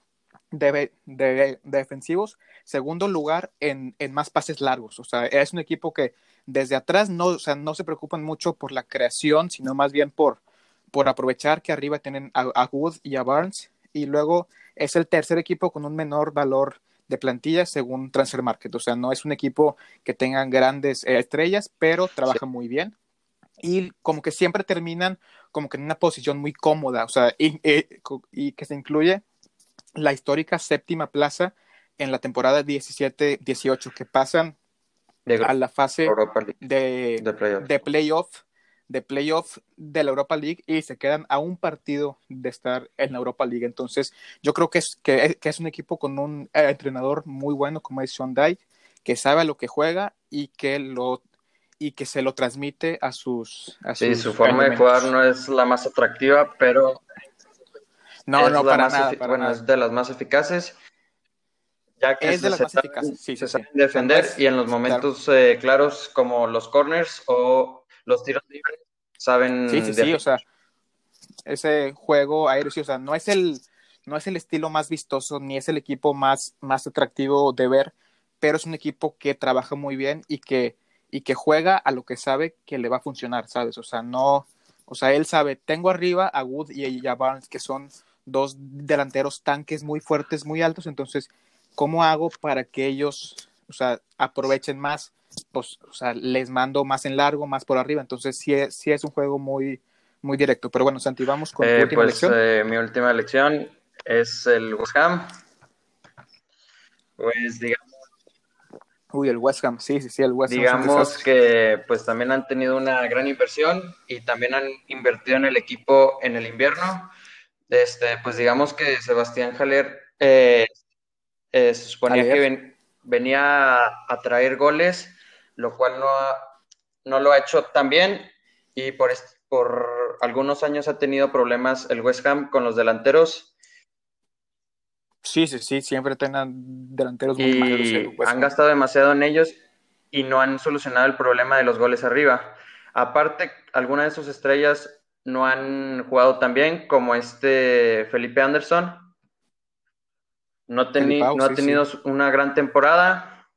de, 0.50 0.92
de, 1.06 1.58
defensivos. 1.62 2.38
Segundo 2.64 3.08
lugar 3.08 3.52
en, 3.60 3.94
en, 3.98 4.12
más 4.12 4.30
pases 4.30 4.60
largos. 4.60 4.98
O 4.98 5.04
sea, 5.04 5.26
es 5.26 5.52
un 5.52 5.58
equipo 5.58 5.92
que 5.92 6.14
desde 6.46 6.76
atrás 6.76 7.08
no, 7.08 7.26
o 7.26 7.38
sea, 7.38 7.54
no 7.54 7.74
se 7.74 7.84
preocupan 7.84 8.22
mucho 8.22 8.54
por 8.54 8.72
la 8.72 8.82
creación, 8.82 9.50
sino 9.50 9.74
más 9.74 9.92
bien 9.92 10.10
por, 10.10 10.38
por 10.90 11.08
aprovechar 11.08 11.62
que 11.62 11.72
arriba 11.72 11.98
tienen 11.98 12.30
a, 12.34 12.68
Wood 12.70 12.96
y 13.02 13.16
a 13.16 13.22
Barnes. 13.22 13.70
Y 13.92 14.06
luego 14.06 14.48
es 14.74 14.96
el 14.96 15.06
tercer 15.06 15.38
equipo 15.38 15.70
con 15.70 15.84
un 15.84 15.94
menor 15.94 16.32
valor 16.32 16.80
de 17.06 17.18
plantilla 17.18 17.64
según 17.66 18.10
Transfer 18.10 18.42
Market. 18.42 18.74
O 18.74 18.80
sea, 18.80 18.96
no 18.96 19.12
es 19.12 19.24
un 19.24 19.32
equipo 19.32 19.76
que 20.02 20.14
tenga 20.14 20.44
grandes 20.46 21.04
eh, 21.04 21.18
estrellas, 21.18 21.70
pero 21.78 22.08
trabaja 22.08 22.46
muy 22.46 22.66
bien 22.66 22.96
y 23.62 23.90
como 24.02 24.22
que 24.22 24.30
siempre 24.30 24.64
terminan 24.64 25.18
como 25.52 25.68
que 25.68 25.76
en 25.76 25.84
una 25.84 25.98
posición 25.98 26.38
muy 26.38 26.52
cómoda, 26.52 27.04
o 27.04 27.08
sea, 27.08 27.34
y, 27.38 27.58
que 28.52 28.64
se 28.64 28.74
incluye 28.74 29.22
la 29.94 30.12
histórica 30.12 30.58
séptima 30.58 31.10
plaza 31.10 31.54
en 31.98 32.10
la 32.10 32.18
temporada 32.18 32.62
17-18, 32.62 33.94
que 33.94 34.04
pasan 34.04 34.56
a 35.46 35.54
la 35.54 35.68
fase 35.68 36.08
de, 36.60 37.20
de, 37.22 37.80
playoff 37.80 38.44
de 38.88 39.02
playoff 39.02 39.58
de 39.76 40.04
la 40.04 40.10
Europa 40.10 40.36
League 40.36 40.62
y 40.66 40.82
se 40.82 40.96
quedan 40.96 41.26
a 41.28 41.38
un 41.38 41.56
partido 41.56 42.18
de 42.28 42.48
estar 42.48 42.90
en 42.96 43.12
la 43.12 43.18
Europa 43.18 43.46
League. 43.46 43.64
Entonces, 43.64 44.12
yo 44.42 44.52
creo 44.52 44.70
que 44.70 44.78
es, 44.78 44.96
que, 45.02 45.38
es 45.42 45.60
un 45.60 45.66
equipo 45.66 45.98
con 45.98 46.18
un 46.18 46.50
eh, 46.52 46.68
entrenador 46.68 47.26
muy 47.26 47.54
bueno 47.54 47.80
como 47.80 48.02
es 48.02 48.12
Sean 48.12 48.34
Dyke, 48.34 48.66
que 49.02 49.16
sabe 49.16 49.42
a 49.42 49.44
lo 49.44 49.56
que 49.56 49.68
juega 49.68 50.14
y 50.30 50.48
que 50.48 50.78
lo 50.78 51.22
y 51.78 51.92
que 51.92 52.06
se 52.06 52.22
lo 52.22 52.34
transmite 52.34 52.98
a 53.00 53.12
sus... 53.12 53.78
A 53.84 53.94
sí, 53.94 54.14
su 54.14 54.32
forma 54.32 54.64
de 54.64 54.76
jugar 54.76 55.04
no 55.04 55.22
es 55.22 55.48
la 55.48 55.64
más 55.64 55.86
atractiva, 55.86 56.54
pero... 56.58 57.02
No, 58.26 58.48
no, 58.48 58.64
para 58.64 58.88
nada. 58.88 59.12
bueno, 59.26 59.50
es 59.50 59.66
de 59.66 59.76
las 59.76 59.90
más 59.90 60.08
eficaces. 60.08 60.76
Ya 62.00 62.16
que 62.16 62.32
es 62.32 62.42
de 62.42 62.50
las 62.50 62.60
más 62.60 62.74
eficaces, 62.74 63.20
sí, 63.20 63.36
se 63.36 63.48
saben 63.48 63.68
defender 63.74 64.26
y 64.38 64.46
en 64.46 64.56
los 64.56 64.66
momentos 64.66 65.28
eh, 65.28 65.58
claros 65.60 66.10
como 66.12 66.46
los 66.46 66.68
corners 66.68 67.22
o 67.26 67.84
los 68.04 68.24
tiros 68.24 68.42
libres 68.48 68.80
saben... 69.18 69.68
Sí, 69.68 69.82
sí, 69.82 69.94
sí, 69.94 70.14
o 70.14 70.20
sea, 70.20 70.38
ese 71.44 71.92
juego 71.92 72.48
aéreo, 72.48 72.70
sí, 72.70 72.80
o 72.80 72.84
sea, 72.84 72.98
no 72.98 73.14
es 73.14 73.28
el, 73.28 73.60
no 74.06 74.16
es 74.16 74.26
el 74.26 74.36
estilo 74.36 74.70
más 74.70 74.88
vistoso 74.88 75.40
ni 75.40 75.56
es 75.56 75.68
el 75.68 75.76
equipo 75.76 76.14
más, 76.14 76.56
más 76.60 76.86
atractivo 76.86 77.52
de 77.52 77.68
ver, 77.68 77.94
pero 78.38 78.56
es 78.56 78.64
un 78.64 78.74
equipo 78.74 79.16
que 79.18 79.34
trabaja 79.34 79.74
muy 79.74 79.96
bien 79.96 80.22
y 80.28 80.38
que 80.38 80.76
y 81.14 81.20
que 81.20 81.34
juega 81.34 81.76
a 81.76 81.92
lo 81.92 82.02
que 82.02 82.16
sabe 82.16 82.56
que 82.66 82.76
le 82.76 82.88
va 82.88 82.96
a 82.96 83.00
funcionar, 83.00 83.46
¿sabes? 83.46 83.78
O 83.78 83.84
sea, 83.84 84.02
no, 84.02 84.48
o 84.84 84.96
sea, 84.96 85.12
él 85.12 85.26
sabe, 85.26 85.54
tengo 85.54 85.88
arriba 85.88 86.26
a 86.26 86.42
Wood 86.42 86.70
y 86.72 87.06
a 87.06 87.14
Barnes, 87.14 87.48
que 87.48 87.60
son 87.60 87.88
dos 88.26 88.56
delanteros 88.58 89.44
tanques 89.44 89.84
muy 89.84 90.00
fuertes, 90.00 90.44
muy 90.44 90.60
altos, 90.60 90.88
entonces, 90.88 91.30
¿cómo 91.76 92.02
hago 92.02 92.30
para 92.40 92.64
que 92.64 92.86
ellos, 92.86 93.48
o 93.68 93.72
sea, 93.72 94.00
aprovechen 94.18 94.80
más? 94.80 95.12
Pues, 95.52 95.78
o 95.88 95.92
sea, 95.92 96.14
les 96.14 96.50
mando 96.50 96.84
más 96.84 97.06
en 97.06 97.16
largo, 97.16 97.46
más 97.46 97.64
por 97.64 97.78
arriba, 97.78 98.00
entonces 98.00 98.36
sí, 98.36 98.52
sí 98.70 98.90
es 98.90 99.04
un 99.04 99.12
juego 99.12 99.38
muy, 99.38 99.80
muy 100.20 100.36
directo. 100.36 100.68
Pero 100.68 100.82
bueno, 100.82 100.98
Santi, 100.98 101.24
vamos 101.24 101.52
con 101.52 101.68
eh, 101.68 101.80
última 101.80 102.02
pues, 102.02 102.24
eh, 102.28 102.64
mi 102.66 102.76
última 102.76 103.12
elección 103.12 103.68
es 104.04 104.48
el 104.48 104.74
West 104.74 104.96
Ham. 104.96 105.28
Pues 107.14 107.60
digamos 107.60 107.83
Uy, 109.14 109.28
el 109.28 109.36
West 109.36 109.64
Ham, 109.64 109.78
sí, 109.78 110.00
sí, 110.00 110.10
sí, 110.10 110.24
el 110.24 110.32
West 110.32 110.52
Ham. 110.54 110.58
Digamos 110.58 111.18
que 111.18 111.80
pues 111.86 112.04
también 112.04 112.32
han 112.32 112.48
tenido 112.48 112.76
una 112.76 113.06
gran 113.06 113.28
inversión 113.28 113.94
y 114.08 114.22
también 114.22 114.54
han 114.54 114.68
invertido 114.88 115.36
en 115.36 115.44
el 115.44 115.56
equipo 115.56 116.18
en 116.20 116.34
el 116.34 116.48
invierno. 116.48 117.12
Este, 117.68 118.18
pues 118.24 118.36
digamos 118.36 118.74
que 118.74 119.00
Sebastián 119.00 119.54
Jaler 119.54 120.00
eh, 120.18 120.66
eh, 121.52 121.74
se 121.74 121.84
suponía 121.84 122.24
que 122.24 122.74
venía 123.04 123.86
a, 123.86 124.20
traer 124.20 124.56
goles, 124.56 125.08
lo 125.54 125.76
cual 125.76 126.00
no, 126.00 126.08
no 127.04 127.20
lo 127.20 127.30
ha 127.30 127.38
hecho 127.38 127.66
tan 127.66 127.88
bien 127.90 128.20
y 128.74 128.90
por, 128.90 129.12
por 129.48 130.18
algunos 130.22 130.64
años 130.64 130.88
ha 130.88 130.98
tenido 130.98 131.30
problemas 131.30 131.88
el 131.88 132.00
West 132.00 132.26
Ham 132.26 132.50
con 132.50 132.64
los 132.64 132.74
delanteros 132.74 133.53
Sí, 135.24 135.46
sí, 135.46 135.58
sí, 135.58 135.80
siempre 135.80 136.16
tengan 136.16 136.52
delanteros 136.94 137.38
muy 137.38 137.46
y 137.46 138.16
Han 138.26 138.40
gastado 138.40 138.68
demasiado 138.68 139.12
en 139.12 139.22
ellos 139.22 139.54
y 140.10 140.22
no 140.22 140.40
han 140.40 140.58
solucionado 140.58 141.06
el 141.06 141.16
problema 141.16 141.56
de 141.56 141.64
los 141.64 141.78
goles 141.78 142.04
arriba. 142.04 142.54
Aparte, 142.92 143.50
algunas 143.72 144.04
de 144.04 144.10
sus 144.10 144.28
estrellas 144.28 145.02
no 145.24 145.46
han 145.46 146.04
jugado 146.08 146.38
tan 146.38 146.52
bien 146.52 146.86
como 146.86 147.14
este 147.14 148.06
Felipe 148.10 148.42
Anderson. 148.42 148.98
No, 150.66 150.84
no 150.84 151.44
ha 151.44 151.54
tenido 151.54 151.86
una 152.04 152.30
gran 152.30 152.54
temporada. 152.54 153.48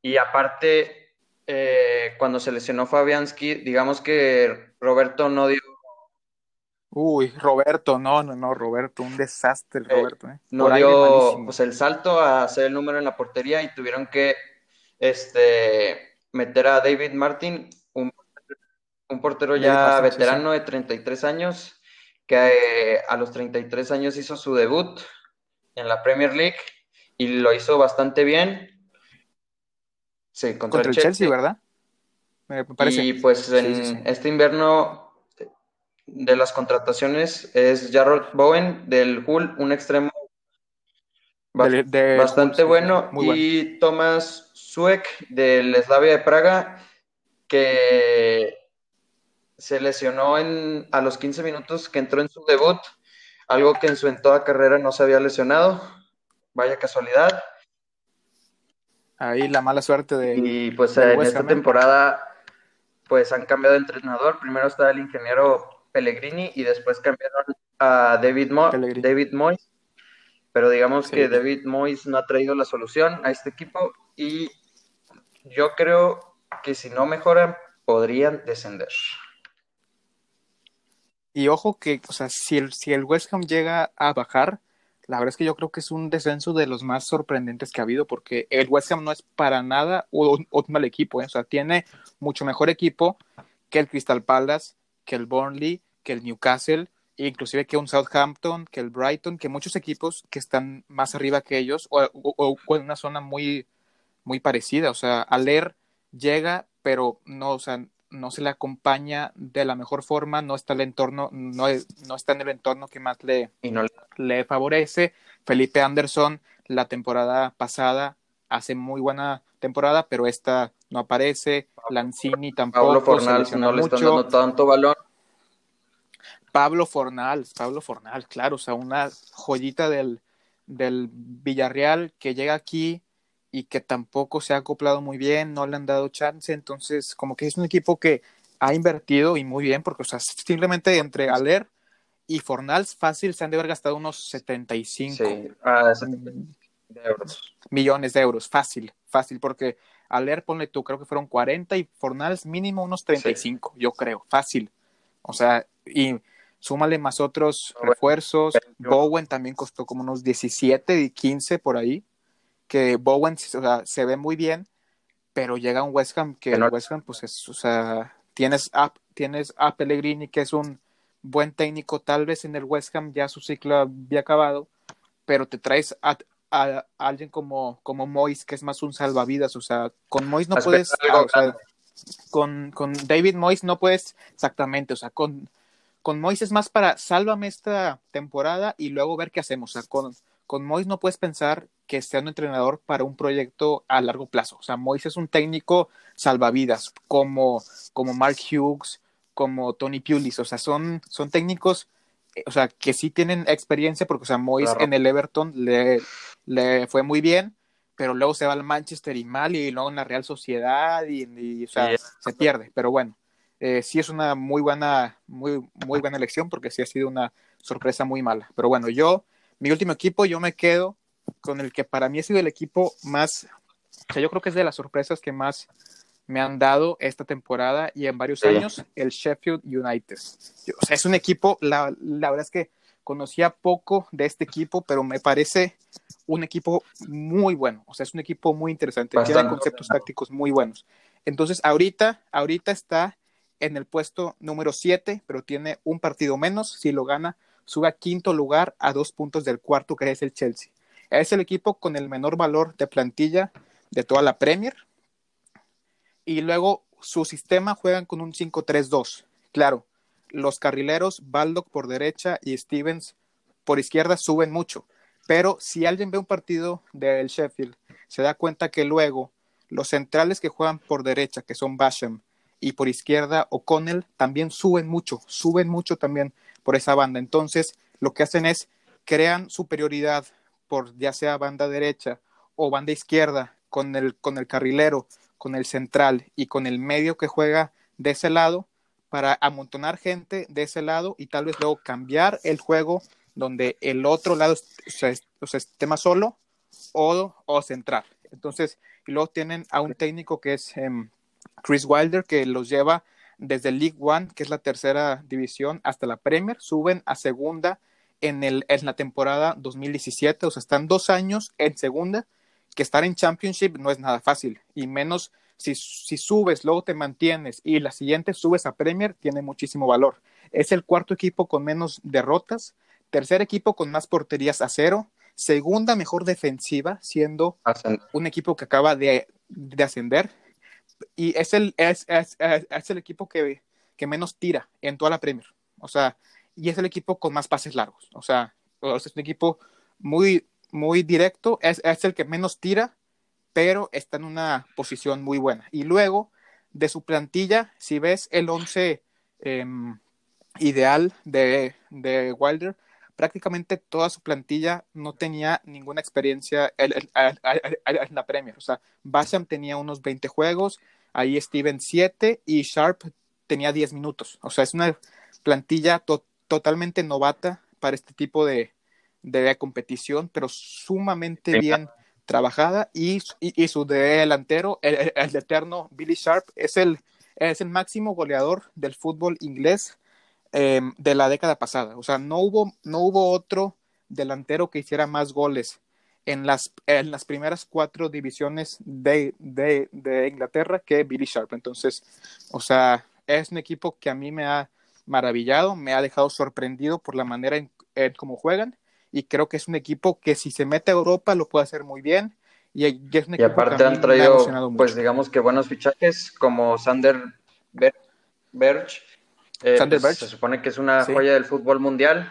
Y 0.00 0.16
aparte, 0.16 1.12
eh, 1.46 2.14
cuando 2.18 2.38
se 2.38 2.52
lesionó 2.52 2.86
Fabianski, 2.86 3.56
digamos 3.56 4.00
que 4.00 4.74
Roberto 4.80 5.28
no 5.28 5.48
dio 5.48 5.60
Uy, 6.96 7.32
Roberto, 7.38 7.98
no, 7.98 8.22
no, 8.22 8.36
no, 8.36 8.54
Roberto, 8.54 9.02
un 9.02 9.16
desastre, 9.16 9.80
eh, 9.80 9.94
Roberto. 9.94 10.28
Eh. 10.28 10.38
No 10.50 10.70
dio 10.70 11.44
pues, 11.44 11.58
el 11.58 11.72
salto 11.72 12.20
a 12.20 12.44
hacer 12.44 12.66
el 12.66 12.72
número 12.72 12.98
en 12.98 13.04
la 13.04 13.16
portería 13.16 13.62
y 13.62 13.74
tuvieron 13.74 14.06
que 14.06 14.36
este, 15.00 16.18
meter 16.30 16.68
a 16.68 16.80
David 16.80 17.12
Martin, 17.12 17.68
un, 17.94 18.12
portero 19.20 19.56
ya 19.56 20.00
veterano 20.00 20.52
de 20.52 20.60
33 20.60 21.24
años, 21.24 21.80
que 22.26 22.36
eh, 22.36 23.00
a 23.08 23.16
los 23.16 23.32
33 23.32 23.90
años 23.90 24.16
hizo 24.16 24.36
su 24.36 24.54
debut 24.54 25.00
en 25.74 25.88
la 25.88 26.02
Premier 26.02 26.34
League 26.34 26.58
y 27.18 27.26
lo 27.26 27.52
hizo 27.52 27.76
bastante 27.76 28.22
bien. 28.22 28.70
Sí, 30.30 30.58
contra, 30.58 30.82
el 30.82 30.92
Chelsea, 30.92 31.28
¿verdad? 31.28 31.58
me 32.46 32.64
parece. 32.64 33.04
Y 33.04 33.14
pues 33.14 33.50
en 33.50 34.02
este 34.06 34.28
invierno 34.28 35.03
de 36.06 36.36
las 36.36 36.52
contrataciones 36.52 37.50
es 37.54 37.90
Jarrod 37.92 38.32
Bowen 38.32 38.88
del 38.88 39.24
Hull, 39.26 39.54
un 39.58 39.72
extremo 39.72 40.10
bastante 41.52 42.64
bueno, 42.64 43.10
y 43.34 43.78
Thomas 43.78 44.50
Suek 44.54 45.28
del 45.28 45.74
Slavia 45.82 46.12
de 46.12 46.18
Praga, 46.18 46.78
que 47.46 48.58
se 49.56 49.80
lesionó 49.80 50.36
en, 50.36 50.88
a 50.90 51.00
los 51.00 51.16
15 51.16 51.42
minutos 51.42 51.88
que 51.88 52.00
entró 52.00 52.20
en 52.20 52.28
su 52.28 52.44
debut, 52.44 52.78
algo 53.46 53.74
que 53.74 53.86
en 53.86 53.96
su 53.96 54.08
en 54.08 54.20
toda 54.20 54.42
carrera 54.42 54.78
no 54.78 54.90
se 54.90 55.04
había 55.04 55.20
lesionado. 55.20 55.80
Vaya 56.54 56.78
casualidad. 56.78 57.42
Ahí 59.18 59.48
la 59.48 59.60
mala 59.60 59.82
suerte 59.82 60.16
de. 60.16 60.36
Y 60.36 60.70
pues 60.72 60.96
en 60.96 61.20
esta 61.22 61.40
¿eh? 61.40 61.44
temporada, 61.44 62.36
pues 63.08 63.32
han 63.32 63.44
cambiado 63.46 63.74
de 63.74 63.80
entrenador. 63.80 64.38
Primero 64.40 64.66
está 64.66 64.90
el 64.90 64.98
ingeniero 64.98 65.73
Pellegrini 65.94 66.50
y 66.56 66.64
después 66.64 66.98
cambiaron 66.98 67.44
a 67.78 68.18
David, 68.20 68.50
Mo 68.50 68.70
David 68.70 69.32
Moyes. 69.32 69.70
Pero 70.52 70.68
digamos 70.68 71.08
que 71.08 71.28
David 71.28 71.64
Moyes 71.64 72.06
no 72.06 72.18
ha 72.18 72.26
traído 72.26 72.54
la 72.54 72.64
solución 72.64 73.20
a 73.24 73.30
este 73.30 73.50
equipo 73.50 73.92
y 74.16 74.50
yo 75.44 75.70
creo 75.76 76.36
que 76.62 76.74
si 76.74 76.90
no 76.90 77.06
mejoran, 77.06 77.56
podrían 77.84 78.42
descender. 78.44 78.88
Y 81.32 81.48
ojo 81.48 81.78
que, 81.78 82.00
o 82.08 82.12
sea, 82.12 82.28
si 82.28 82.58
el, 82.58 82.72
si 82.72 82.92
el 82.92 83.04
West 83.04 83.32
Ham 83.32 83.42
llega 83.42 83.92
a 83.96 84.12
bajar, 84.12 84.60
la 85.06 85.18
verdad 85.18 85.30
es 85.30 85.36
que 85.36 85.44
yo 85.44 85.54
creo 85.54 85.70
que 85.70 85.80
es 85.80 85.90
un 85.90 86.10
descenso 86.10 86.52
de 86.52 86.66
los 86.66 86.82
más 86.82 87.06
sorprendentes 87.06 87.70
que 87.70 87.80
ha 87.80 87.84
habido, 87.84 88.06
porque 88.06 88.46
el 88.50 88.68
West 88.68 88.90
Ham 88.92 89.04
no 89.04 89.12
es 89.12 89.22
para 89.22 89.62
nada 89.62 90.06
un, 90.10 90.46
mal 90.68 90.84
equipo, 90.84 91.20
¿eh? 91.20 91.26
o 91.26 91.28
sea, 91.28 91.44
tiene 91.44 91.84
mucho 92.20 92.44
mejor 92.44 92.70
equipo 92.70 93.18
que 93.68 93.80
el 93.80 93.88
Crystal 93.88 94.22
Palace, 94.22 94.74
que 95.04 95.16
el 95.16 95.26
Burnley, 95.26 95.82
que 96.04 96.12
el 96.12 96.22
Newcastle, 96.22 96.88
inclusive 97.16 97.66
que 97.66 97.76
un 97.76 97.88
Southampton, 97.88 98.66
que 98.70 98.78
el 98.78 98.90
Brighton, 98.90 99.38
que 99.38 99.48
muchos 99.48 99.74
equipos 99.74 100.24
que 100.30 100.38
están 100.38 100.84
más 100.86 101.16
arriba 101.16 101.40
que 101.40 101.58
ellos, 101.58 101.88
o, 101.90 102.08
o 102.12 102.76
en 102.76 102.82
una 102.82 102.94
zona 102.94 103.20
muy, 103.20 103.66
muy 104.22 104.38
parecida, 104.38 104.90
o 104.90 104.94
sea, 104.94 105.22
Aler 105.22 105.74
llega, 106.12 106.66
pero 106.82 107.18
no, 107.24 107.50
o 107.50 107.58
sea, 107.58 107.84
no 108.10 108.30
se 108.30 108.42
le 108.42 108.48
acompaña 108.48 109.32
de 109.34 109.64
la 109.64 109.74
mejor 109.74 110.02
forma, 110.02 110.40
no 110.40 110.54
está 110.54 110.72
el 110.72 110.80
entorno, 110.80 111.28
no, 111.32 111.66
no 112.06 112.14
está 112.14 112.32
en 112.32 112.40
el 112.42 112.48
entorno 112.48 112.88
que 112.88 113.00
más 113.00 113.22
le, 113.24 113.50
le 114.16 114.44
favorece. 114.44 115.12
Felipe 115.44 115.82
Anderson, 115.82 116.40
la 116.66 116.86
temporada 116.86 117.52
pasada, 117.56 118.16
hace 118.48 118.74
muy 118.74 119.00
buena 119.00 119.42
temporada, 119.58 120.06
pero 120.08 120.26
esta 120.26 120.72
no 120.90 121.00
aparece. 121.00 121.68
Lanzini 121.90 122.52
tampoco. 122.52 122.86
Pablo 122.86 123.00
Fornal 123.00 123.46
no 123.56 123.72
le 123.72 123.82
están 123.82 124.00
dando 124.00 124.26
tanto 124.26 124.66
balón. 124.66 124.94
Pablo 126.54 126.86
Fornal, 126.86 127.44
Pablo 127.56 127.80
Fornal, 127.80 128.28
claro, 128.28 128.54
o 128.54 128.58
sea, 128.58 128.74
una 128.74 129.10
joyita 129.32 129.90
del, 129.90 130.20
del 130.66 131.10
Villarreal 131.10 132.12
que 132.20 132.36
llega 132.36 132.54
aquí 132.54 133.02
y 133.50 133.64
que 133.64 133.80
tampoco 133.80 134.40
se 134.40 134.54
ha 134.54 134.58
acoplado 134.58 135.00
muy 135.00 135.18
bien, 135.18 135.52
no 135.52 135.66
le 135.66 135.74
han 135.74 135.84
dado 135.84 136.06
chance, 136.10 136.52
entonces 136.52 137.16
como 137.16 137.34
que 137.34 137.48
es 137.48 137.56
un 137.56 137.64
equipo 137.64 137.98
que 137.98 138.22
ha 138.60 138.72
invertido 138.72 139.36
y 139.36 139.42
muy 139.42 139.64
bien, 139.64 139.82
porque 139.82 140.02
o 140.02 140.04
sea, 140.04 140.20
simplemente 140.20 140.96
entre 140.98 141.28
Aler 141.28 141.66
y 142.28 142.38
Fornals 142.38 142.94
fácil 142.94 143.34
se 143.34 143.42
han 143.42 143.50
de 143.50 143.56
haber 143.56 143.66
gastado 143.66 143.96
unos 143.96 144.28
75 144.28 145.24
ah, 145.64 145.92
millones 147.68 148.12
de 148.12 148.20
euros, 148.20 148.48
fácil, 148.48 148.92
fácil, 149.08 149.40
porque 149.40 149.76
Aler, 150.08 150.44
ponle 150.44 150.68
tú, 150.68 150.84
creo 150.84 151.00
que 151.00 151.04
fueron 151.04 151.26
40 151.26 151.76
y 151.78 151.88
Fornals 151.98 152.46
mínimo 152.46 152.84
unos 152.84 153.04
35, 153.04 153.74
yo 153.76 153.90
creo, 153.90 154.24
fácil. 154.28 154.70
O 155.22 155.32
sea, 155.32 155.66
y 155.84 156.20
súmale 156.64 156.96
más 156.96 157.20
otros 157.20 157.74
refuerzos. 157.82 158.54
Bowen 158.78 159.26
también 159.26 159.54
costó 159.54 159.84
como 159.84 160.00
unos 160.00 160.24
17 160.24 161.02
y 161.02 161.10
15 161.10 161.58
por 161.58 161.76
ahí 161.76 162.02
que 162.66 162.96
Bowen 162.96 163.36
se 163.36 164.04
ve 164.06 164.16
muy 164.16 164.34
bien, 164.34 164.66
pero 165.34 165.58
llega 165.58 165.82
un 165.82 165.94
West 165.94 166.16
Ham 166.16 166.36
que 166.36 166.54
el 166.54 166.62
West 166.62 166.90
Ham, 166.90 167.02
pues 167.02 167.22
es, 167.22 167.46
o 167.50 167.52
sea, 167.52 168.16
tienes 168.32 168.70
a, 168.72 168.94
tienes 169.12 169.52
a 169.58 169.76
Pellegrini, 169.76 170.28
que 170.28 170.40
es 170.40 170.54
un 170.54 170.80
buen 171.20 171.52
técnico, 171.52 172.00
tal 172.00 172.24
vez 172.24 172.46
en 172.46 172.56
el 172.56 172.64
West 172.64 172.96
Ham 172.96 173.12
ya 173.12 173.28
su 173.28 173.42
ciclo 173.42 173.76
había 173.76 174.20
acabado, 174.20 174.66
pero 175.26 175.46
te 175.46 175.58
traes 175.58 175.94
a, 176.00 176.16
alguien 176.96 177.28
como, 177.28 177.78
como 177.82 178.06
Moyes, 178.06 178.46
que 178.46 178.54
es 178.54 178.62
más 178.62 178.82
un 178.82 178.94
salvavidas, 178.94 179.54
o 179.54 179.60
sea, 179.60 179.92
con 180.08 180.26
Moyes 180.26 180.48
no 180.48 180.56
puedes, 180.56 180.92
con, 182.30 182.70
con 182.70 182.94
David 183.06 183.34
Moyes 183.34 183.64
no 183.64 183.78
puedes 183.78 184.16
exactamente, 184.32 184.94
o 184.94 184.96
sea, 184.96 185.10
con, 185.10 185.50
con 186.04 186.20
Moyes 186.20 186.42
es 186.42 186.52
más 186.52 186.68
para 186.68 186.98
sálvame 186.98 187.46
esta 187.46 187.98
temporada 188.10 188.74
y 188.76 188.90
luego 188.90 189.16
ver 189.16 189.30
qué 189.30 189.40
hacemos, 189.40 189.74
o 189.74 189.80
sea, 189.80 189.88
con, 189.88 190.14
con 190.46 190.62
Moyes 190.62 190.86
no 190.86 191.00
puedes 191.00 191.16
pensar 191.16 191.66
que 191.86 192.02
sea 192.02 192.20
un 192.20 192.28
entrenador 192.28 192.82
para 192.84 193.04
un 193.04 193.16
proyecto 193.16 193.86
a 193.88 194.02
largo 194.02 194.26
plazo. 194.26 194.58
O 194.58 194.62
sea, 194.62 194.76
Moyes 194.76 195.06
es 195.06 195.16
un 195.16 195.28
técnico 195.28 195.88
salvavidas, 196.14 196.92
como, 197.08 197.62
como 197.94 198.12
Mark 198.12 198.36
Hughes, 198.36 199.00
como 199.32 199.72
Tony 199.72 200.00
Pulis. 200.00 200.38
O 200.38 200.44
sea, 200.44 200.58
son, 200.58 201.00
son 201.08 201.30
técnicos, 201.30 201.88
eh, 202.34 202.44
o 202.46 202.50
sea, 202.50 202.68
que 202.68 202.92
sí 202.92 203.08
tienen 203.08 203.46
experiencia, 203.48 204.06
porque, 204.06 204.24
o 204.24 204.26
sea, 204.26 204.36
Moyes 204.36 204.76
en 204.80 204.92
el 204.92 205.06
Everton 205.06 205.52
le, 205.54 206.02
le 206.44 206.86
fue 206.86 207.02
muy 207.02 207.22
bien, 207.22 207.56
pero 207.96 208.12
luego 208.12 208.34
se 208.34 208.46
va 208.46 208.52
al 208.52 208.62
Manchester 208.62 209.16
y 209.16 209.24
mal, 209.24 209.56
y 209.56 209.70
luego 209.70 209.88
en 209.88 209.96
la 209.96 210.04
Real 210.04 210.22
Sociedad, 210.22 211.06
y, 211.06 211.64
o 211.64 211.68
sea, 211.68 211.96
se 211.96 212.32
pierde. 212.34 212.70
Pero 212.74 212.90
bueno, 212.90 213.16
eh, 213.60 213.82
sí 213.82 213.98
es 213.98 214.08
una 214.08 214.34
muy 214.34 214.62
buena, 214.62 215.18
muy, 215.26 215.68
muy 215.86 216.00
buena 216.00 216.16
elección, 216.16 216.48
porque 216.48 216.70
sí 216.70 216.82
ha 216.82 216.86
sido 216.86 217.08
una 217.08 217.32
sorpresa 217.58 218.04
muy 218.04 218.22
mala. 218.22 218.50
Pero 218.54 218.68
bueno, 218.68 218.88
yo, 218.88 219.24
mi 219.58 219.70
último 219.70 219.92
equipo, 219.92 220.24
yo 220.26 220.40
me 220.40 220.52
quedo 220.52 220.96
con 221.40 221.60
el 221.60 221.72
que 221.72 221.84
para 221.84 222.08
mí 222.08 222.18
ha 222.18 222.22
sido 222.22 222.40
el 222.40 222.46
equipo 222.46 222.92
más, 223.02 223.46
o 224.08 224.12
sea, 224.12 224.22
yo 224.22 224.28
creo 224.28 224.42
que 224.42 224.50
es 224.50 224.54
de 224.54 224.64
las 224.64 224.74
sorpresas 224.74 225.20
que 225.20 225.32
más 225.32 225.68
me 226.26 226.40
han 226.40 226.58
dado 226.58 226.96
esta 227.00 227.24
temporada 227.24 227.90
y 227.94 228.06
en 228.06 228.16
varios 228.16 228.42
años, 228.44 228.84
el 228.94 229.10
Sheffield 229.10 229.62
United. 229.64 230.16
o 230.16 230.86
sea, 230.86 230.94
es 230.94 231.04
un 231.04 231.14
equipo, 231.14 231.58
la, 231.60 231.94
la, 232.00 232.30
verdad 232.30 232.46
es 232.46 232.50
que 232.50 232.70
conocía 233.02 233.50
poco 233.50 234.08
de 234.10 234.24
este 234.24 234.44
equipo, 234.44 234.80
pero 234.80 235.04
me 235.04 235.20
parece 235.20 235.76
un 236.26 236.42
equipo 236.42 236.82
muy 237.06 237.54
bueno, 237.54 237.84
o 237.86 237.94
sea, 237.94 238.04
es 238.04 238.14
un 238.14 238.20
equipo 238.20 238.54
muy 238.54 238.72
interesante, 238.72 239.18
tiene 239.24 239.48
conceptos 239.48 239.88
tácticos 239.88 240.30
muy 240.30 240.50
buenos. 240.50 240.86
Entonces, 241.26 241.60
ahorita, 241.62 242.22
ahorita 242.32 242.72
está 242.72 243.16
en 243.64 243.76
el 243.76 243.86
puesto 243.86 244.36
número 244.40 244.72
7, 244.72 245.22
pero 245.26 245.42
tiene 245.42 245.78
un 245.84 246.00
partido 246.00 246.36
menos, 246.36 246.72
si 246.72 246.92
lo 246.92 247.04
gana, 247.04 247.36
sube 247.64 247.88
a 247.88 247.92
quinto 247.92 248.32
lugar 248.32 248.74
a 248.78 248.92
dos 248.92 249.12
puntos 249.12 249.44
del 249.44 249.58
cuarto, 249.58 249.96
que 249.96 250.10
es 250.10 250.22
el 250.22 250.32
Chelsea. 250.32 250.70
Es 251.10 251.32
el 251.32 251.40
equipo 251.40 251.74
con 251.74 251.96
el 251.96 252.08
menor 252.08 252.36
valor 252.36 252.76
de 252.76 252.86
plantilla 252.86 253.52
de 253.90 254.04
toda 254.04 254.22
la 254.22 254.38
Premier. 254.38 254.74
Y 256.24 256.40
luego 256.40 256.82
su 257.00 257.24
sistema 257.24 257.74
juegan 257.74 258.06
con 258.06 258.20
un 258.20 258.32
5-3-2. 258.32 259.24
Claro, 259.52 259.84
los 260.28 260.58
carrileros, 260.58 261.22
Baldock 261.24 261.68
por 261.70 261.86
derecha 261.86 262.38
y 262.42 262.56
Stevens 262.56 263.14
por 263.64 263.78
izquierda 263.78 264.16
suben 264.16 264.50
mucho. 264.50 264.84
Pero 265.26 265.56
si 265.60 265.86
alguien 265.86 266.10
ve 266.10 266.18
un 266.18 266.26
partido 266.26 266.82
del 266.92 267.28
Sheffield, 267.28 267.76
se 268.08 268.22
da 268.22 268.34
cuenta 268.34 268.70
que 268.70 268.84
luego 268.84 269.30
los 269.68 269.88
centrales 269.88 270.40
que 270.40 270.48
juegan 270.48 270.78
por 270.78 271.02
derecha, 271.02 271.42
que 271.42 271.54
son 271.54 271.76
Basham, 271.76 272.20
y 272.60 272.72
por 272.72 272.88
izquierda 272.88 273.46
O'Connell, 273.50 274.06
también 274.16 274.50
suben 274.50 274.88
mucho, 274.88 275.20
suben 275.26 275.68
mucho 275.68 275.96
también 275.96 276.32
por 276.62 276.76
esa 276.76 276.94
banda. 276.94 277.18
Entonces, 277.18 277.78
lo 278.00 278.14
que 278.14 278.22
hacen 278.22 278.46
es 278.46 278.68
crean 279.04 279.50
superioridad 279.50 280.26
por 280.68 280.96
ya 280.96 281.12
sea 281.12 281.36
banda 281.36 281.68
derecha 281.68 282.20
o 282.56 282.70
banda 282.70 282.92
izquierda, 282.92 283.56
con 283.68 283.96
el, 283.96 284.14
con 284.16 284.38
el 284.38 284.46
carrilero, 284.46 285.06
con 285.36 285.54
el 285.54 285.66
central 285.66 286.30
y 286.36 286.46
con 286.46 286.66
el 286.66 286.78
medio 286.78 287.16
que 287.16 287.26
juega 287.26 287.72
de 287.98 288.10
ese 288.10 288.30
lado, 288.30 288.68
para 289.08 289.38
amontonar 289.40 289.96
gente 289.96 290.46
de 290.48 290.62
ese 290.62 290.82
lado 290.82 291.14
y 291.18 291.26
tal 291.26 291.44
vez 291.44 291.56
luego 291.60 291.80
cambiar 291.84 292.40
el 292.42 292.58
juego 292.58 293.02
donde 293.34 293.76
el 293.80 294.06
otro 294.06 294.36
lado 294.36 294.56
se, 294.86 295.14
esté 295.52 295.86
más 295.86 296.00
solo 296.00 296.36
o, 296.92 297.34
o 297.46 297.62
central. 297.62 298.04
Entonces, 298.32 298.78
y 299.06 299.12
luego 299.12 299.28
tienen 299.28 299.66
a 299.70 299.80
un 299.80 299.94
técnico 299.94 300.40
que 300.40 300.54
es 300.54 300.76
em, 300.76 301.10
Chris 301.62 301.84
Wilder, 301.86 302.24
que 302.24 302.46
los 302.46 302.68
lleva 302.68 303.04
desde 303.38 303.72
League 303.72 303.96
One, 303.98 304.28
que 304.34 304.42
es 304.42 304.50
la 304.50 304.58
tercera 304.58 305.24
división, 305.26 305.80
hasta 305.84 306.06
la 306.06 306.16
Premier, 306.16 306.56
suben 306.60 307.02
a 307.06 307.14
segunda 307.14 307.80
en, 308.20 308.44
el, 308.44 308.64
en 308.68 308.86
la 308.86 308.94
temporada 308.94 309.54
2017, 309.58 310.46
o 310.46 310.50
sea, 310.50 310.60
están 310.60 310.88
dos 310.88 311.10
años 311.10 311.52
en 311.58 311.76
segunda, 311.76 312.26
que 312.74 312.82
estar 312.82 313.04
en 313.04 313.14
Championship 313.14 313.76
no 313.78 313.90
es 313.90 313.98
nada 313.98 314.20
fácil, 314.20 314.60
y 314.74 314.86
menos 314.86 315.32
si, 315.56 315.74
si 315.74 316.16
subes, 316.16 316.64
luego 316.64 316.82
te 316.82 316.94
mantienes 316.94 317.60
y 317.64 317.78
la 317.80 317.92
siguiente 317.92 318.34
subes 318.34 318.66
a 318.66 318.74
Premier, 318.74 319.14
tiene 319.14 319.42
muchísimo 319.42 319.86
valor. 319.86 320.20
Es 320.50 320.72
el 320.72 320.84
cuarto 320.84 321.14
equipo 321.14 321.46
con 321.46 321.64
menos 321.64 322.00
derrotas, 322.02 322.74
tercer 323.10 323.42
equipo 323.42 323.74
con 323.74 323.90
más 323.90 324.06
porterías 324.06 324.60
a 324.60 324.68
cero, 324.68 325.10
segunda 325.34 325.96
mejor 325.96 326.24
defensiva, 326.24 326.98
siendo 327.00 327.58
un 328.12 328.26
equipo 328.26 328.56
que 328.56 328.64
acaba 328.64 328.96
de, 328.96 329.28
de 329.48 329.84
ascender. 329.84 330.30
Y 331.16 331.36
es 331.38 331.54
el, 331.54 331.74
es, 331.76 332.04
es, 332.08 332.36
es 332.38 332.90
el 332.90 332.98
equipo 332.98 333.28
que, 333.28 333.62
que, 333.96 334.06
menos 334.06 334.36
tira 334.36 334.68
en 334.82 334.96
toda 334.96 335.10
la 335.10 335.20
Premier. 335.20 335.46
O 335.80 335.88
sea, 335.88 336.16
y 336.56 336.68
es 336.68 336.78
el 336.78 336.84
equipo 336.84 337.18
con 337.18 337.32
más 337.32 337.48
pases 337.48 337.74
largos. 337.74 338.08
O 338.14 338.22
sea, 338.22 338.54
es 338.82 339.06
un 339.06 339.20
equipo 339.20 339.58
muy, 339.98 340.46
muy 340.72 341.02
directo, 341.02 341.58
es, 341.62 341.80
es 341.84 342.04
el 342.04 342.14
que 342.14 342.24
menos 342.24 342.60
tira, 342.60 342.94
pero 343.52 343.88
está 343.92 344.16
en 344.16 344.24
una 344.24 344.66
posición 344.76 345.22
muy 345.22 345.38
buena. 345.38 345.68
Y 345.70 345.84
luego, 345.84 346.30
de 346.72 346.88
su 346.88 347.02
plantilla, 347.02 347.72
si 347.78 347.98
ves 347.98 348.28
el 348.32 348.48
11 348.48 349.02
eh, 349.40 349.66
ideal 350.58 351.12
de, 351.24 351.74
de 351.90 352.32
Wilder, 352.32 352.76
prácticamente 353.16 353.76
toda 353.76 354.10
su 354.10 354.20
plantilla 354.20 354.84
no 354.92 355.14
tenía 355.14 355.60
ninguna 355.64 356.00
experiencia 356.00 356.72
en, 356.76 356.92
la 358.10 358.26
Premier. 358.26 358.56
O 358.56 358.60
sea, 358.60 358.80
Basham 359.02 359.46
tenía 359.46 359.76
unos 359.76 360.02
20 360.02 360.28
juegos, 360.28 360.80
ahí 361.12 361.40
Steven 361.40 361.80
7 361.80 362.42
y 362.44 362.62
Sharp 362.62 363.02
tenía 363.46 363.72
10 363.72 363.92
minutos. 363.92 364.38
O 364.42 364.50
sea, 364.50 364.64
es 364.64 364.74
una 364.74 364.98
plantilla 365.42 366.04
totalmente 366.48 367.02
novata 367.02 367.62
para 367.80 367.94
este 367.94 368.14
tipo 368.14 368.44
de, 368.46 368.72
de 369.22 369.56
competición, 369.56 370.28
pero 370.28 370.48
sumamente 370.48 371.58
bien 371.58 371.88
trabajada 372.26 372.90
y, 372.94 373.20
y, 373.40 373.68
su 373.68 373.84
delantero, 373.84 374.78
el, 374.82 375.12
el, 375.14 375.36
eterno 375.36 375.88
Billy 375.92 376.14
Sharp, 376.14 376.48
es 376.56 376.76
el, 376.78 376.98
es 377.36 377.60
el 377.60 377.68
máximo 377.68 378.14
goleador 378.14 378.70
del 378.74 378.94
fútbol 378.94 379.36
inglés 379.40 379.98
eh, 380.54 380.80
de 380.96 381.14
la 381.14 381.28
década 381.28 381.56
pasada. 381.56 381.96
O 381.96 382.02
sea, 382.02 382.18
no 382.18 382.38
hubo, 382.38 382.72
no 382.84 383.00
hubo 383.00 383.30
otro 383.30 383.76
delantero 384.08 384.70
que 384.70 384.78
hiciera 384.78 385.06
más 385.06 385.32
goles 385.32 385.80
en 386.26 386.46
las, 386.46 386.72
en 386.86 387.10
las 387.10 387.24
primeras 387.24 387.64
cuatro 387.64 388.08
divisiones 388.08 388.78
de, 388.80 389.34
de, 389.38 389.88
de, 389.92 390.28
Inglaterra 390.28 390.78
que 390.78 391.04
Billy 391.04 391.26
Sharp. 391.26 391.52
Entonces, 391.52 392.04
o 392.52 392.60
sea, 392.60 393.04
es 393.26 393.50
un 393.50 393.58
equipo 393.58 393.98
que 393.98 394.10
a 394.10 394.14
mí 394.14 394.30
me 394.32 394.46
ha 394.46 394.70
maravillado, 395.06 395.76
me 395.76 395.92
ha 395.92 396.00
dejado 396.00 396.30
sorprendido 396.30 396.98
por 396.98 397.14
la 397.16 397.24
manera 397.24 397.56
en, 397.56 397.70
en 397.94 398.14
cómo 398.14 398.36
juegan 398.36 398.76
y 399.10 399.24
creo 399.24 399.48
que 399.48 399.56
es 399.56 399.68
un 399.68 399.74
equipo 399.74 400.18
que 400.18 400.34
si 400.34 400.50
se 400.50 400.66
mete 400.66 400.90
a 400.90 400.94
Europa 400.94 401.34
lo 401.34 401.48
puede 401.48 401.64
hacer 401.64 401.84
muy 401.84 402.00
bien. 402.00 402.34
Y, 402.72 402.86
es 402.86 403.28
un 403.28 403.34
equipo 403.34 403.42
y 403.42 403.42
aparte 403.42 403.84
han 403.84 404.00
traído, 404.00 404.72
pues 404.76 404.96
digamos 404.96 405.28
que 405.28 405.38
buenos 405.38 405.68
fichajes 405.68 406.32
como 406.32 406.78
Sander 406.78 407.22
Berch, 408.52 409.02
eh, 409.62 409.78
pues, 410.00 410.18
se 410.18 410.26
supone 410.26 410.60
que 410.60 410.68
es 410.68 410.78
una 410.78 411.04
joya 411.04 411.34
del 411.34 411.44
fútbol 411.44 411.80
mundial 411.80 412.30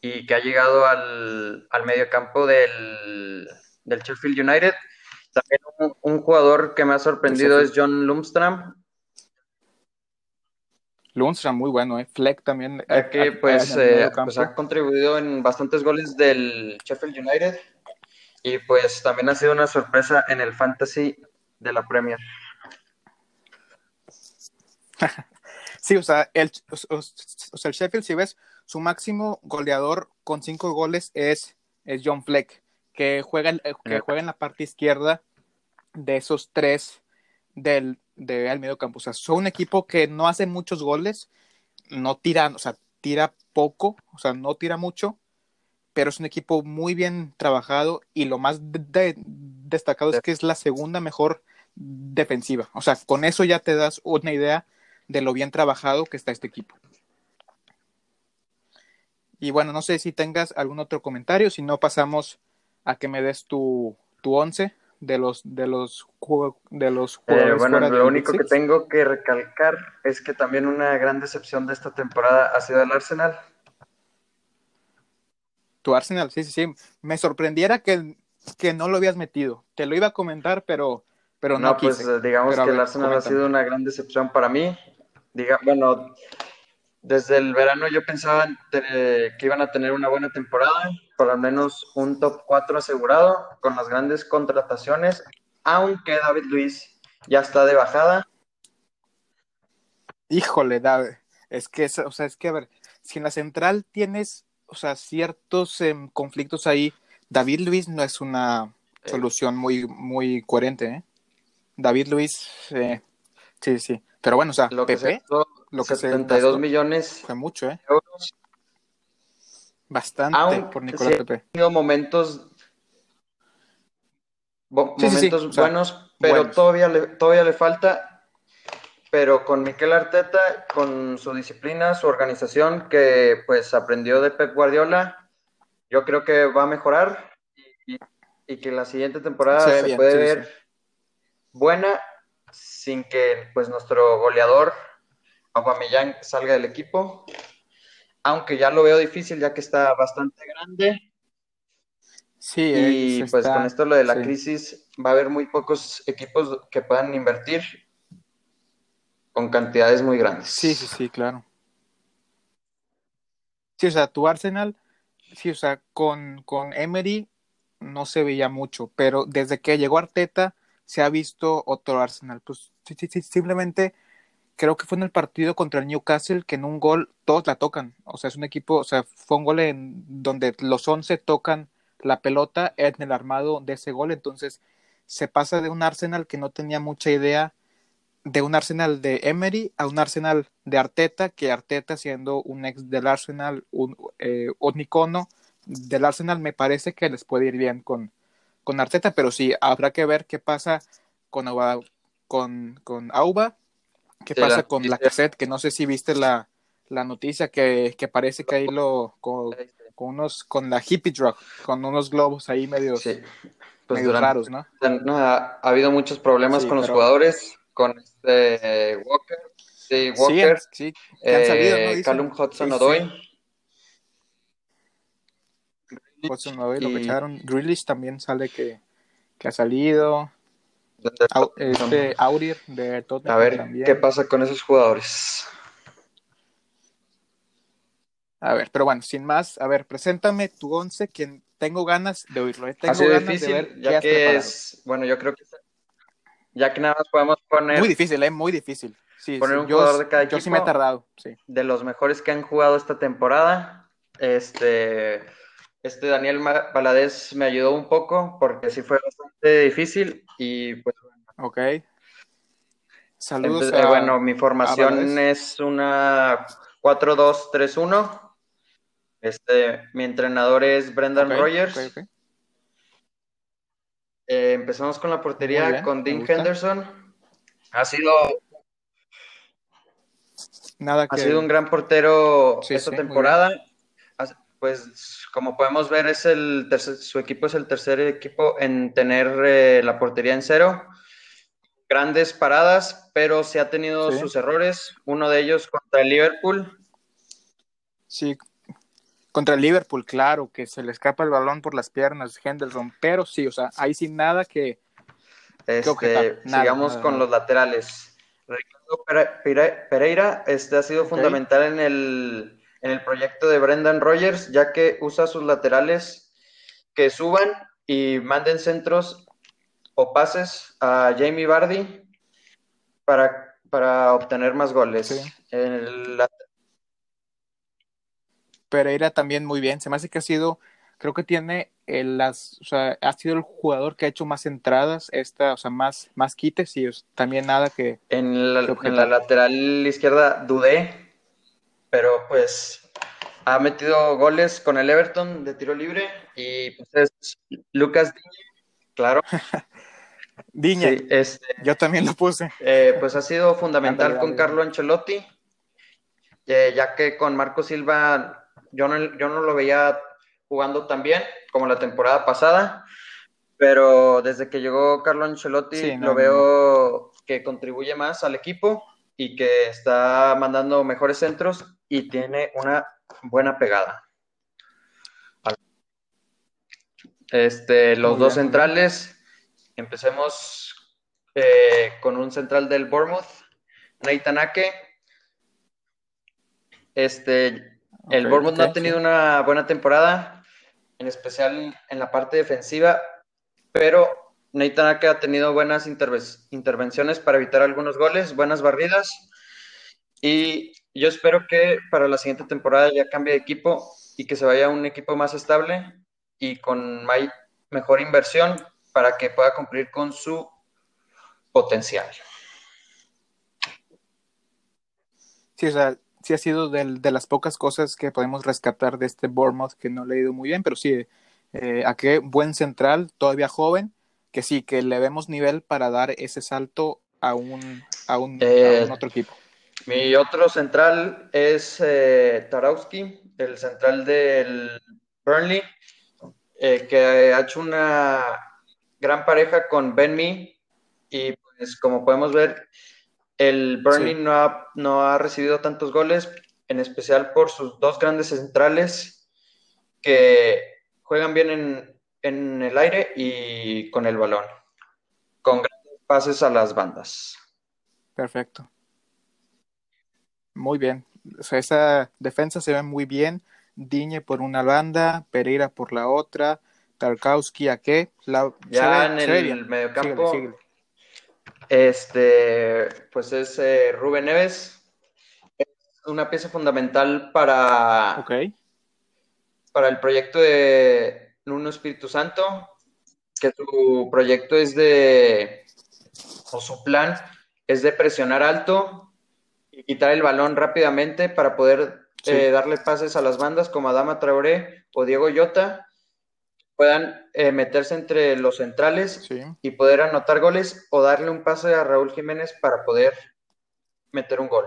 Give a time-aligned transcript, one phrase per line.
[0.00, 3.48] y que ha llegado al, al medio campo del,
[3.84, 4.74] del, Sheffield United.
[5.32, 5.60] También
[6.02, 8.74] un, jugador que me ha sorprendido es John Lundstram.
[11.14, 12.06] Lundstram, muy bueno, ¿eh?
[12.12, 12.84] Fleck también.
[12.88, 17.58] Ya que pues, eh, pues, ha contribuido en bastantes goles del Sheffield United
[18.42, 21.16] y pues también ha sido una sorpresa en el fantasy
[21.60, 22.18] de la Premier.
[25.84, 30.72] Sí, o sea, el, o, sea, el Sheffield, si ves, su máximo goleador con cinco
[30.72, 32.62] goles es, es John Fleck,
[32.94, 35.22] que juega, eh, que juega en la parte izquierda
[35.92, 37.02] de esos tres
[37.54, 38.96] del, del medio campo.
[38.96, 41.28] O sea, son un equipo que no hace muchos goles,
[41.90, 45.18] no tira, o sea, tira poco, o sea, no tira mucho,
[45.92, 50.54] pero es un equipo muy bien trabajado y lo más destacado es que es la
[50.54, 51.44] segunda mejor
[51.74, 52.70] defensiva.
[52.72, 54.64] O sea, con eso ya te das una idea
[55.08, 56.74] de lo bien trabajado que está este equipo.
[59.38, 62.40] Y bueno, no sé si tengas algún otro comentario, si no pasamos
[62.84, 66.06] a que me des tu, tu once de los de los
[66.70, 71.20] de los eh, bueno, lo único que tengo que recalcar es que también una gran
[71.20, 73.38] decepción de esta temporada ha sido el Arsenal.
[75.82, 76.74] Tu Arsenal, sí, sí, sí.
[77.02, 78.16] Me sorprendiera que,
[78.56, 79.64] que no lo habías metido.
[79.74, 81.04] Te lo iba a comentar, pero,
[81.40, 84.74] pero no, no pues digamos que el Arsenal ha sido una gran decepción para mí
[85.34, 86.14] diga, bueno,
[87.02, 91.92] desde el verano yo pensaba que iban a tener una buena temporada, por al menos
[91.94, 95.22] un top 4 asegurado, con las grandes contrataciones,
[95.64, 98.26] aunque David Luis ya está de bajada.
[100.30, 101.16] Híjole, David,
[101.50, 102.68] es que, o sea, es que, a ver,
[103.02, 106.94] si en la central tienes, o sea, ciertos em, conflictos ahí,
[107.28, 108.72] David Luis no es una
[109.04, 109.10] eh.
[109.10, 111.02] solución muy, muy coherente, ¿eh?
[111.76, 113.02] David Luis, eh,
[113.60, 114.02] sí, sí.
[114.24, 117.78] Pero bueno, o sea, lo que se lo que 72 millones fue mucho, ¿eh?
[117.86, 118.34] Euros.
[119.86, 121.34] Bastante por Nicolás Pepe.
[121.34, 122.48] Ha tenido momentos
[124.70, 128.26] momentos buenos, pero todavía le todavía le falta
[129.10, 135.28] pero con Miquel Arteta, con su disciplina, su organización que pues aprendió de Pep Guardiola,
[135.90, 137.30] yo creo que va a mejorar
[137.86, 140.48] y, que la siguiente temporada se, puede ver
[141.52, 142.00] buena
[142.84, 144.74] sin que pues nuestro goleador
[145.54, 147.24] Aubameyang salga del equipo,
[148.22, 151.10] aunque ya lo veo difícil ya que está bastante grande.
[152.38, 156.60] Sí, y pues con esto lo de la crisis va a haber muy pocos equipos
[156.70, 157.62] que puedan invertir
[159.32, 160.48] con cantidades muy grandes.
[160.48, 161.42] Sí, sí, sí, claro.
[163.78, 164.76] Sí, o sea, tu Arsenal,
[165.34, 167.28] sí, o sea, con, con Emery
[167.80, 170.54] no se veía mucho, pero desde que llegó Arteta
[170.86, 172.40] se ha visto otro Arsenal.
[172.40, 173.94] Pues sí, sí, simplemente
[174.56, 177.56] creo que fue en el partido contra el Newcastle que en un gol todos la
[177.56, 177.94] tocan.
[178.04, 181.68] O sea, es un equipo, o sea, fue un gol en donde los 11 tocan
[182.00, 184.12] la pelota en el armado de ese gol.
[184.12, 184.60] Entonces
[185.06, 187.54] se pasa de un Arsenal que no tenía mucha idea
[188.24, 192.88] de un Arsenal de Emery a un Arsenal de Arteta, que Arteta siendo un ex
[192.90, 195.28] del Arsenal, un, eh, un icono
[195.66, 198.12] del Arsenal, me parece que les puede ir bien con,
[198.64, 200.82] con Arteta, pero sí, habrá que ver qué pasa
[201.30, 201.46] con,
[202.26, 203.56] con, con Auba,
[204.24, 206.48] qué pasa con la cassette, que no sé si viste la,
[206.88, 209.54] la noticia que, que, parece que ahí lo con,
[209.94, 212.94] con, unos con la hippie drug, con unos globos ahí medio,
[213.86, 214.66] pues raros, ¿no?
[215.16, 221.46] Ha, habido muchos problemas con los jugadores con este Walker, sí, Walker, sí, sí han
[221.46, 221.82] salido, ¿no?
[221.90, 223.23] Eh, Callum Hudson Odoi.
[226.28, 227.40] Odoi lo echaron.
[227.42, 228.80] Grealish también sale que,
[229.38, 230.30] que ha salido.
[231.56, 235.46] Este Aurier de Tottenham A ver, ¿qué pasa con esos jugadores?
[238.40, 242.40] A ver, pero bueno, sin más, a ver, preséntame tu once, quien tengo ganas de
[242.40, 242.68] oírlo.
[242.68, 242.76] ¿eh?
[242.78, 245.44] Tengo sido ganas difícil, de ver ya que es, bueno, yo creo que
[246.52, 247.78] ya que nada más podemos poner.
[247.78, 248.30] Muy difícil, ¿eh?
[248.30, 248.96] Muy difícil.
[249.18, 250.36] Sí, poner un jugador de cada equipo.
[250.36, 251.36] Yo sí me he tardado, sí.
[251.46, 253.90] De los mejores que han jugado esta temporada.
[254.18, 255.22] Este,
[255.84, 261.24] este Daniel Valadez me ayudó un poco porque sí fue bastante difícil y pues bueno.
[261.36, 261.58] Ok.
[263.18, 263.70] Saludos.
[263.72, 266.46] a bueno, mi formación es una
[266.82, 268.34] 4-2-3-1.
[269.20, 271.76] Este, mi entrenador es Brendan Rogers.
[274.26, 277.14] Eh, empezamos con la portería con Dean Henderson.
[277.72, 278.10] Ha sido.
[280.78, 283.63] Nada Ha sido un gran portero esta temporada.
[284.64, 289.82] Pues, como podemos ver, es el su equipo es el tercer equipo en tener eh,
[289.84, 290.86] la portería en cero.
[291.86, 294.96] Grandes paradas, pero sí ha tenido sus errores.
[295.04, 296.78] Uno de ellos contra el Liverpool.
[298.06, 298.38] Sí,
[299.32, 303.26] contra el Liverpool, claro, que se le escapa el balón por las piernas, Henderson, pero
[303.26, 304.80] sí, o sea, ahí sin nada que...
[305.66, 308.16] Este, sigamos con los laterales.
[308.48, 309.04] Ricardo
[309.90, 314.98] Pereira este, ha sido fundamental en el, en el proyecto de Brendan Rogers, ya que
[315.00, 316.34] usa sus laterales
[316.94, 317.50] que suban
[317.86, 319.26] y manden centros
[319.94, 322.02] o pases a Jamie Vardy
[323.06, 325.10] para, para obtener más goles.
[325.50, 326.20] En el,
[328.68, 329.80] Pereira también muy bien.
[329.80, 330.58] Se me hace que ha sido,
[330.98, 334.44] creo que tiene el, las, o sea, ha sido el jugador que ha hecho más
[334.44, 337.98] entradas, esta, o sea, más, más quites y también nada que.
[338.10, 341.03] En la, en la lateral izquierda dudé,
[341.94, 342.90] pero pues
[343.44, 347.38] ha metido goles con el Everton de tiro libre y pues es
[347.72, 348.44] Lucas Diñe,
[348.94, 349.20] claro.
[350.52, 352.52] Diñe, este, yo también lo puse.
[352.58, 355.24] Eh, pues ha sido fundamental con Carlo Ancelotti,
[356.46, 359.96] eh, ya que con Marco Silva yo no, yo no lo veía
[360.48, 362.86] jugando tan bien como la temporada pasada,
[363.56, 368.82] pero desde que llegó Carlo Ancelotti lo veo que contribuye más al equipo
[369.16, 372.86] y que está mandando mejores centros y tiene una
[373.22, 374.04] buena pegada.
[377.30, 379.16] Este, los dos centrales,
[379.76, 380.94] empecemos
[381.34, 383.26] eh, con un central del Bournemouth,
[384.00, 384.72] Nathan Ake.
[386.94, 387.78] Este,
[388.10, 390.44] el Bournemouth no ha tenido una buena temporada,
[390.98, 393.00] en especial en la parte defensiva,
[393.72, 394.23] pero
[394.54, 399.10] Nathan Ake ha tenido buenas intervenciones para evitar algunos goles, buenas barridas,
[400.20, 403.84] y yo espero que para la siguiente temporada ya cambie de equipo
[404.16, 405.92] y que se vaya a un equipo más estable
[406.38, 407.04] y con
[407.70, 408.54] mejor inversión
[408.92, 410.48] para que pueda cumplir con su
[411.50, 412.06] potencial.
[415.56, 419.26] Sí, o sea, sí ha sido de, las pocas cosas que podemos rescatar de este
[419.26, 421.08] Bournemouth que no le ha ido muy bien, pero sí,
[421.52, 423.92] eh, a qué buen central, todavía joven,
[424.34, 428.84] que sí, que le vemos nivel para dar ese salto a un, a un, eh,
[428.90, 429.32] otro equipo.
[429.86, 434.82] Mi otro central es eh, Tarowski, el central del
[435.24, 435.62] Burnley,
[436.58, 438.24] eh, que ha hecho una
[438.98, 440.58] gran pareja con Ben Mee
[441.08, 442.68] y pues como podemos ver,
[443.38, 446.28] el Burnley no, ha, no ha recibido tantos goles,
[446.66, 449.30] en especial por sus dos grandes centrales
[450.02, 450.60] que
[451.04, 451.93] juegan bien en,
[452.24, 454.44] en el aire y con el balón,
[455.42, 457.36] con grandes pases a las bandas.
[458.14, 458.68] Perfecto.
[460.54, 461.04] Muy bien.
[461.38, 463.42] O sea, esa defensa se ve muy bien.
[463.76, 466.60] Diñe por una banda, Pereira por la otra,
[466.96, 468.10] Tarkowski a qué.
[468.24, 470.32] La, ya en el mediocampo
[471.68, 474.82] este, pues es eh, Rubén Neves.
[475.58, 475.66] Es
[476.06, 478.24] una pieza fundamental para,
[479.72, 482.70] para el proyecto de Nuno Espíritu Santo,
[483.40, 485.66] que su proyecto es de,
[486.52, 487.16] o su plan
[487.66, 489.12] es de presionar alto
[489.70, 494.18] y quitar el balón rápidamente para poder eh, darle pases a las bandas como Adama
[494.18, 495.86] Traoré o Diego Llota
[496.76, 499.28] puedan eh, meterse entre los centrales
[499.62, 503.12] y poder anotar goles o darle un pase a Raúl Jiménez para poder
[504.12, 504.66] meter un gol.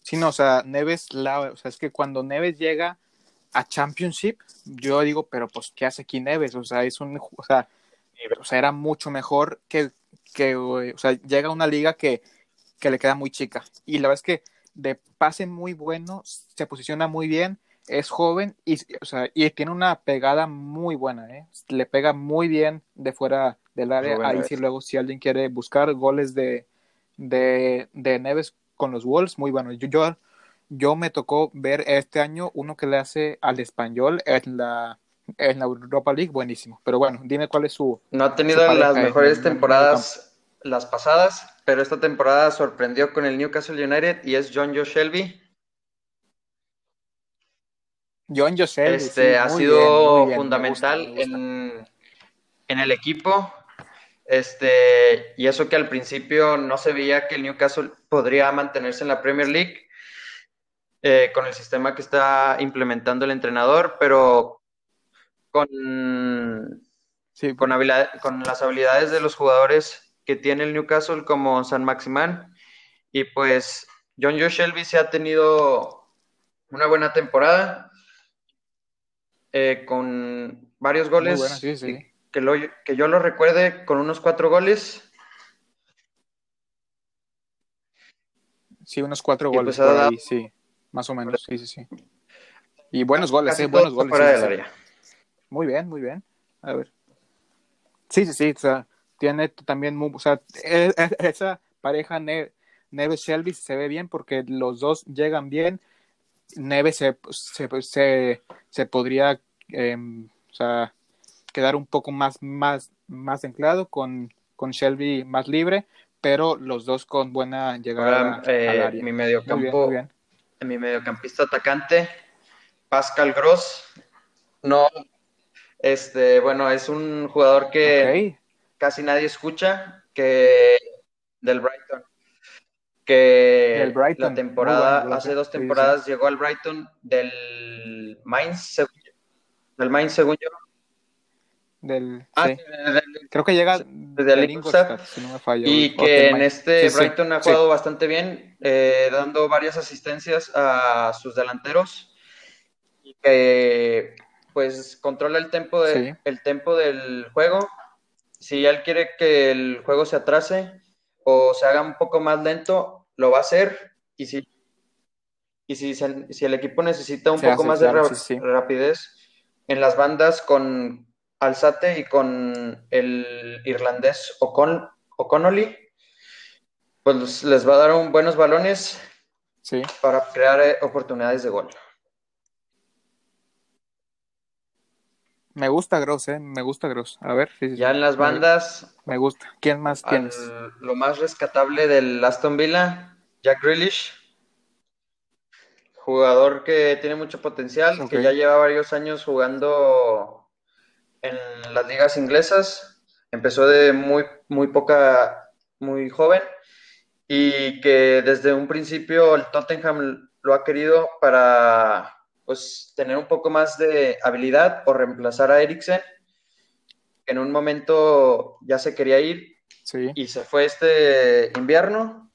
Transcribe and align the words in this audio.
Sí, 0.00 0.16
no, 0.16 0.28
o 0.28 0.32
sea, 0.32 0.62
Neves, 0.64 1.12
la, 1.12 1.40
o 1.40 1.56
sea, 1.56 1.68
es 1.68 1.78
que 1.78 1.90
cuando 1.90 2.22
Neves 2.22 2.58
llega 2.58 2.98
a 3.56 3.64
Championship, 3.64 4.38
yo 4.66 5.00
digo, 5.00 5.28
pero 5.28 5.48
pues, 5.48 5.72
¿qué 5.74 5.86
hace 5.86 6.02
aquí 6.02 6.20
Neves? 6.20 6.54
O 6.54 6.62
sea, 6.62 6.84
es 6.84 7.00
un, 7.00 7.18
o 7.18 7.42
sea, 7.42 7.66
o 8.38 8.44
sea, 8.44 8.58
era 8.58 8.70
mucho 8.70 9.10
mejor 9.10 9.60
que, 9.66 9.92
que 10.34 10.56
o 10.56 10.98
sea, 10.98 11.12
llega 11.12 11.48
a 11.48 11.52
una 11.52 11.66
liga 11.66 11.94
que, 11.94 12.20
que 12.78 12.90
le 12.90 12.98
queda 12.98 13.14
muy 13.14 13.30
chica. 13.30 13.64
Y 13.86 13.98
la 13.98 14.08
verdad 14.08 14.20
es 14.20 14.22
que 14.22 14.42
de 14.74 15.00
pase 15.16 15.46
muy 15.46 15.72
bueno, 15.72 16.20
se 16.24 16.66
posiciona 16.66 17.06
muy 17.06 17.28
bien, 17.28 17.58
es 17.88 18.10
joven 18.10 18.54
y, 18.66 18.76
o 19.00 19.06
sea, 19.06 19.30
y 19.32 19.48
tiene 19.48 19.72
una 19.72 20.00
pegada 20.00 20.46
muy 20.46 20.94
buena, 20.94 21.34
¿eh? 21.34 21.46
le 21.68 21.86
pega 21.86 22.12
muy 22.12 22.48
bien 22.48 22.82
de 22.94 23.14
fuera 23.14 23.56
del 23.74 23.90
área. 23.92 24.18
Ahí 24.22 24.42
sí 24.42 24.56
luego 24.56 24.82
si 24.82 24.98
alguien 24.98 25.18
quiere 25.18 25.48
buscar 25.48 25.94
goles 25.94 26.34
de, 26.34 26.66
de, 27.16 27.88
de 27.94 28.18
Neves 28.18 28.54
con 28.74 28.90
los 28.90 29.06
Wolves, 29.06 29.38
muy 29.38 29.50
bueno. 29.50 29.72
Yo, 29.72 29.88
yo, 29.88 30.16
yo 30.68 30.96
me 30.96 31.10
tocó 31.10 31.50
ver 31.54 31.84
este 31.86 32.20
año 32.20 32.50
uno 32.54 32.76
que 32.76 32.86
le 32.86 32.98
hace 32.98 33.38
al 33.40 33.60
español 33.60 34.20
en 34.26 34.56
la, 34.56 34.98
en 35.38 35.58
la 35.58 35.64
Europa 35.64 36.12
League, 36.12 36.32
buenísimo. 36.32 36.80
Pero 36.84 36.98
bueno, 36.98 37.20
dime 37.24 37.48
cuál 37.48 37.64
es 37.66 37.72
su... 37.72 38.00
No 38.10 38.24
ha 38.24 38.34
tenido 38.34 38.72
las 38.74 38.94
mejores 38.94 39.42
temporadas 39.42 40.32
las 40.62 40.86
pasadas, 40.86 41.46
pero 41.64 41.80
esta 41.80 42.00
temporada 42.00 42.50
sorprendió 42.50 43.12
con 43.12 43.24
el 43.24 43.38
Newcastle 43.38 43.82
United 43.82 44.24
y 44.24 44.34
es 44.34 44.50
John 44.52 44.74
Joe 44.74 44.84
Shelby. 44.84 45.40
John 48.28 48.56
Joe 48.56 48.66
Shelby. 48.66 48.96
Este, 48.96 49.38
ha 49.38 49.48
sido 49.48 50.28
fundamental 50.34 51.00
en, 51.16 51.88
en 52.66 52.78
el 52.78 52.90
equipo. 52.90 53.52
Este, 54.24 55.34
y 55.36 55.46
eso 55.46 55.68
que 55.68 55.76
al 55.76 55.88
principio 55.88 56.56
no 56.56 56.76
se 56.78 56.92
veía 56.92 57.28
que 57.28 57.36
el 57.36 57.44
Newcastle 57.44 57.90
podría 58.08 58.50
mantenerse 58.50 59.04
en 59.04 59.08
la 59.08 59.22
Premier 59.22 59.48
League 59.48 59.85
eh, 61.08 61.30
con 61.32 61.46
el 61.46 61.54
sistema 61.54 61.94
que 61.94 62.02
está 62.02 62.56
implementando 62.58 63.24
el 63.24 63.30
entrenador, 63.30 63.96
pero 64.00 64.60
con, 65.52 65.68
sí. 67.32 67.54
con, 67.54 67.70
con 68.20 68.42
las 68.42 68.60
habilidades 68.60 69.12
de 69.12 69.20
los 69.20 69.36
jugadores 69.36 70.16
que 70.24 70.34
tiene 70.34 70.64
el 70.64 70.72
Newcastle 70.72 71.24
como 71.24 71.62
San 71.62 71.84
Maximán. 71.84 72.52
Y 73.12 73.22
pues 73.22 73.86
John 74.20 74.36
Joe 74.36 74.48
Shelby 74.48 74.84
se 74.84 74.98
ha 74.98 75.08
tenido 75.08 76.12
una 76.70 76.86
buena 76.86 77.12
temporada 77.12 77.92
eh, 79.52 79.84
con 79.86 80.74
varios 80.80 81.08
goles. 81.08 81.60
Que, 82.32 82.40
lo, 82.40 82.54
que 82.84 82.96
yo 82.96 83.06
lo 83.06 83.20
recuerde 83.20 83.84
con 83.84 83.98
unos 83.98 84.18
cuatro 84.18 84.50
goles. 84.50 85.08
Sí, 88.84 89.02
unos 89.02 89.22
cuatro 89.22 89.50
goles 89.50 89.76
pues 89.76 89.88
por 89.88 89.98
ahí, 90.00 90.18
sí, 90.18 90.52
más 90.92 91.08
o 91.10 91.14
menos, 91.14 91.42
sí, 91.48 91.58
sí, 91.58 91.66
sí. 91.66 91.86
Y 92.90 93.04
buenos 93.04 93.30
goles, 93.30 93.56
sí, 93.56 93.66
buenos 93.66 93.94
goles. 93.94 94.64
Muy 95.50 95.66
bien, 95.66 95.88
muy 95.88 96.00
bien. 96.00 96.22
A 96.62 96.72
ver. 96.72 96.92
Sí, 98.08 98.24
sí, 98.24 98.32
sí, 98.32 98.52
o 98.56 98.58
sea, 98.58 98.86
tiene 99.18 99.48
también, 99.48 99.98
o 100.00 100.18
sea, 100.18 100.40
e, 100.62 100.92
e, 100.96 101.28
esa 101.28 101.60
pareja 101.80 102.20
Neves 102.20 103.20
Shelby 103.20 103.52
se 103.52 103.76
ve 103.76 103.88
bien 103.88 104.08
porque 104.08 104.44
los 104.46 104.80
dos 104.80 105.04
llegan 105.04 105.50
bien. 105.50 105.80
Neves 106.56 106.96
se, 106.96 107.16
se, 107.30 108.42
se, 108.70 108.86
podría 108.86 109.40
em, 109.68 110.28
o 110.50 110.54
sea, 110.54 110.94
quedar 111.52 111.74
un 111.74 111.86
poco 111.86 112.12
más, 112.12 112.40
más, 112.40 112.92
más 113.08 113.44
anclado 113.44 113.88
con, 113.88 114.32
con 114.54 114.70
Shelby 114.70 115.24
más 115.24 115.48
libre, 115.48 115.86
pero 116.20 116.56
los 116.56 116.84
dos 116.84 117.04
con 117.04 117.32
buena 117.32 117.78
llegada 117.78 118.42
eh, 118.46 118.68
al 118.68 118.82
área. 118.82 119.02
Mi 119.02 119.12
mediocampo, 119.12 119.90
mi 120.60 120.78
mediocampista 120.78 121.44
atacante, 121.44 122.08
Pascal 122.88 123.32
Gross, 123.32 123.84
no, 124.62 124.88
este, 125.78 126.40
bueno, 126.40 126.70
es 126.70 126.88
un 126.88 127.28
jugador 127.28 127.70
que 127.70 128.38
casi 128.78 129.02
nadie 129.02 129.26
escucha, 129.26 130.04
que 130.12 130.76
del 131.40 131.60
Brighton. 131.60 132.04
Que 133.04 133.92
la 134.18 134.34
temporada, 134.34 135.02
hace 135.14 135.34
dos 135.34 135.50
temporadas 135.50 136.06
llegó 136.06 136.26
al 136.26 136.36
Brighton 136.36 136.88
del 137.02 138.20
Mainz, 138.24 138.82
del 139.76 139.90
Mainz, 139.90 140.12
según 140.12 140.36
yo. 140.40 140.48
Del, 141.86 142.26
ah, 142.34 142.50
Creo 143.30 143.44
que 143.44 143.54
llega 143.54 143.80
desde 143.86 144.32
el 144.32 144.50
Ingolstadt, 144.50 145.00
si 145.04 145.20
no 145.20 145.32
me 145.32 145.38
fallo, 145.38 145.66
y 145.66 145.94
que 145.94 146.28
en 146.28 146.42
este 146.42 146.88
Brighton 146.90 147.32
ha 147.32 147.40
jugado 147.40 147.68
bastante 147.68 148.06
bien, 148.06 148.56
eh, 148.60 149.08
dando 149.12 149.48
varias 149.48 149.76
asistencias 149.76 150.50
a 150.54 151.12
sus 151.12 151.34
delanteros 151.34 152.14
y 153.04 153.14
que 153.22 154.16
pues 154.52 154.96
controla 154.96 155.38
el 155.38 155.50
tempo 155.50 155.82
de, 155.82 156.16
el 156.24 156.42
tempo 156.42 156.74
del 156.74 157.28
juego. 157.32 157.68
Si 158.38 158.66
él 158.66 158.82
quiere 158.82 159.10
que 159.18 159.50
el 159.50 159.82
juego 159.84 160.04
se 160.04 160.16
atrase 160.16 160.80
o 161.24 161.54
se 161.54 161.66
haga 161.66 161.82
un 161.82 161.96
poco 161.98 162.20
más 162.20 162.42
lento, 162.42 163.06
lo 163.16 163.30
va 163.30 163.38
a 163.38 163.42
hacer. 163.42 163.92
Y 164.16 164.26
si, 164.26 164.48
y 165.66 165.76
si, 165.76 165.94
si 165.94 166.44
el 166.44 166.54
equipo 166.54 166.82
necesita 166.82 167.30
un 167.32 167.40
poco 167.40 167.64
más 167.64 167.80
de 167.80 167.92
rapidez, 167.92 169.10
en 169.68 169.80
las 169.80 169.96
bandas 169.96 170.40
con 170.42 171.05
Alzate 171.40 171.98
y 171.98 172.04
con 172.04 172.86
el 172.90 173.60
irlandés 173.64 174.36
O'Con 174.40 174.88
O'Connolly, 175.16 175.76
pues 177.02 177.44
les 177.44 177.68
va 177.68 177.74
a 177.74 177.78
dar 177.78 177.92
un, 177.92 178.12
buenos 178.12 178.36
balones 178.36 179.00
para 180.00 180.24
crear 180.32 180.60
eh, 180.60 180.76
oportunidades 180.82 181.42
de 181.42 181.50
gol. 181.50 181.68
Me 185.54 185.68
gusta 185.68 185.98
Gross, 186.00 186.28
¿eh? 186.28 186.38
Me 186.38 186.60
gusta 186.60 186.86
Gross. 186.86 187.18
A 187.22 187.32
ver. 187.32 187.50
ya 187.60 187.90
en 187.90 188.02
las 188.02 188.16
bandas. 188.16 188.94
Me 189.06 189.16
gusta. 189.16 189.54
¿Quién 189.60 189.80
más? 189.80 190.02
¿Quién 190.02 190.26
es? 190.26 190.38
Lo 190.80 190.94
más 190.94 191.18
rescatable 191.18 191.88
del 191.88 192.22
Aston 192.22 192.58
Villa, 192.58 193.16
Jack 193.42 193.62
Grealish. 193.62 194.12
Jugador 195.94 196.62
que 196.62 196.98
tiene 197.00 197.16
mucho 197.16 197.40
potencial, 197.40 198.06
que 198.08 198.22
ya 198.22 198.32
lleva 198.32 198.58
varios 198.58 198.92
años 198.92 199.24
jugando 199.24 200.45
en 201.26 201.74
las 201.74 201.86
ligas 201.86 202.16
inglesas. 202.16 203.02
Empezó 203.30 203.66
de 203.66 203.92
muy, 203.92 204.24
muy 204.48 204.68
poca, 204.68 205.50
muy 205.78 206.08
joven. 206.10 206.42
Y 207.28 207.80
que 207.80 208.22
desde 208.24 208.52
un 208.52 208.68
principio 208.68 209.34
el 209.34 209.46
Tottenham 209.50 210.30
lo 210.42 210.54
ha 210.54 210.64
querido 210.64 211.10
para 211.20 212.16
pues 212.44 212.92
tener 212.94 213.16
un 213.16 213.26
poco 213.26 213.50
más 213.50 213.76
de 213.76 214.18
habilidad 214.22 214.84
o 214.86 214.92
reemplazar 214.92 215.50
a 215.50 215.60
Eriksen, 215.60 216.00
en 217.26 217.38
un 217.38 217.50
momento 217.50 218.58
ya 218.62 218.78
se 218.78 218.94
quería 218.94 219.18
ir 219.20 219.56
y 220.14 220.28
se 220.28 220.44
fue 220.44 220.64
este 220.64 221.52
invierno. 221.56 222.32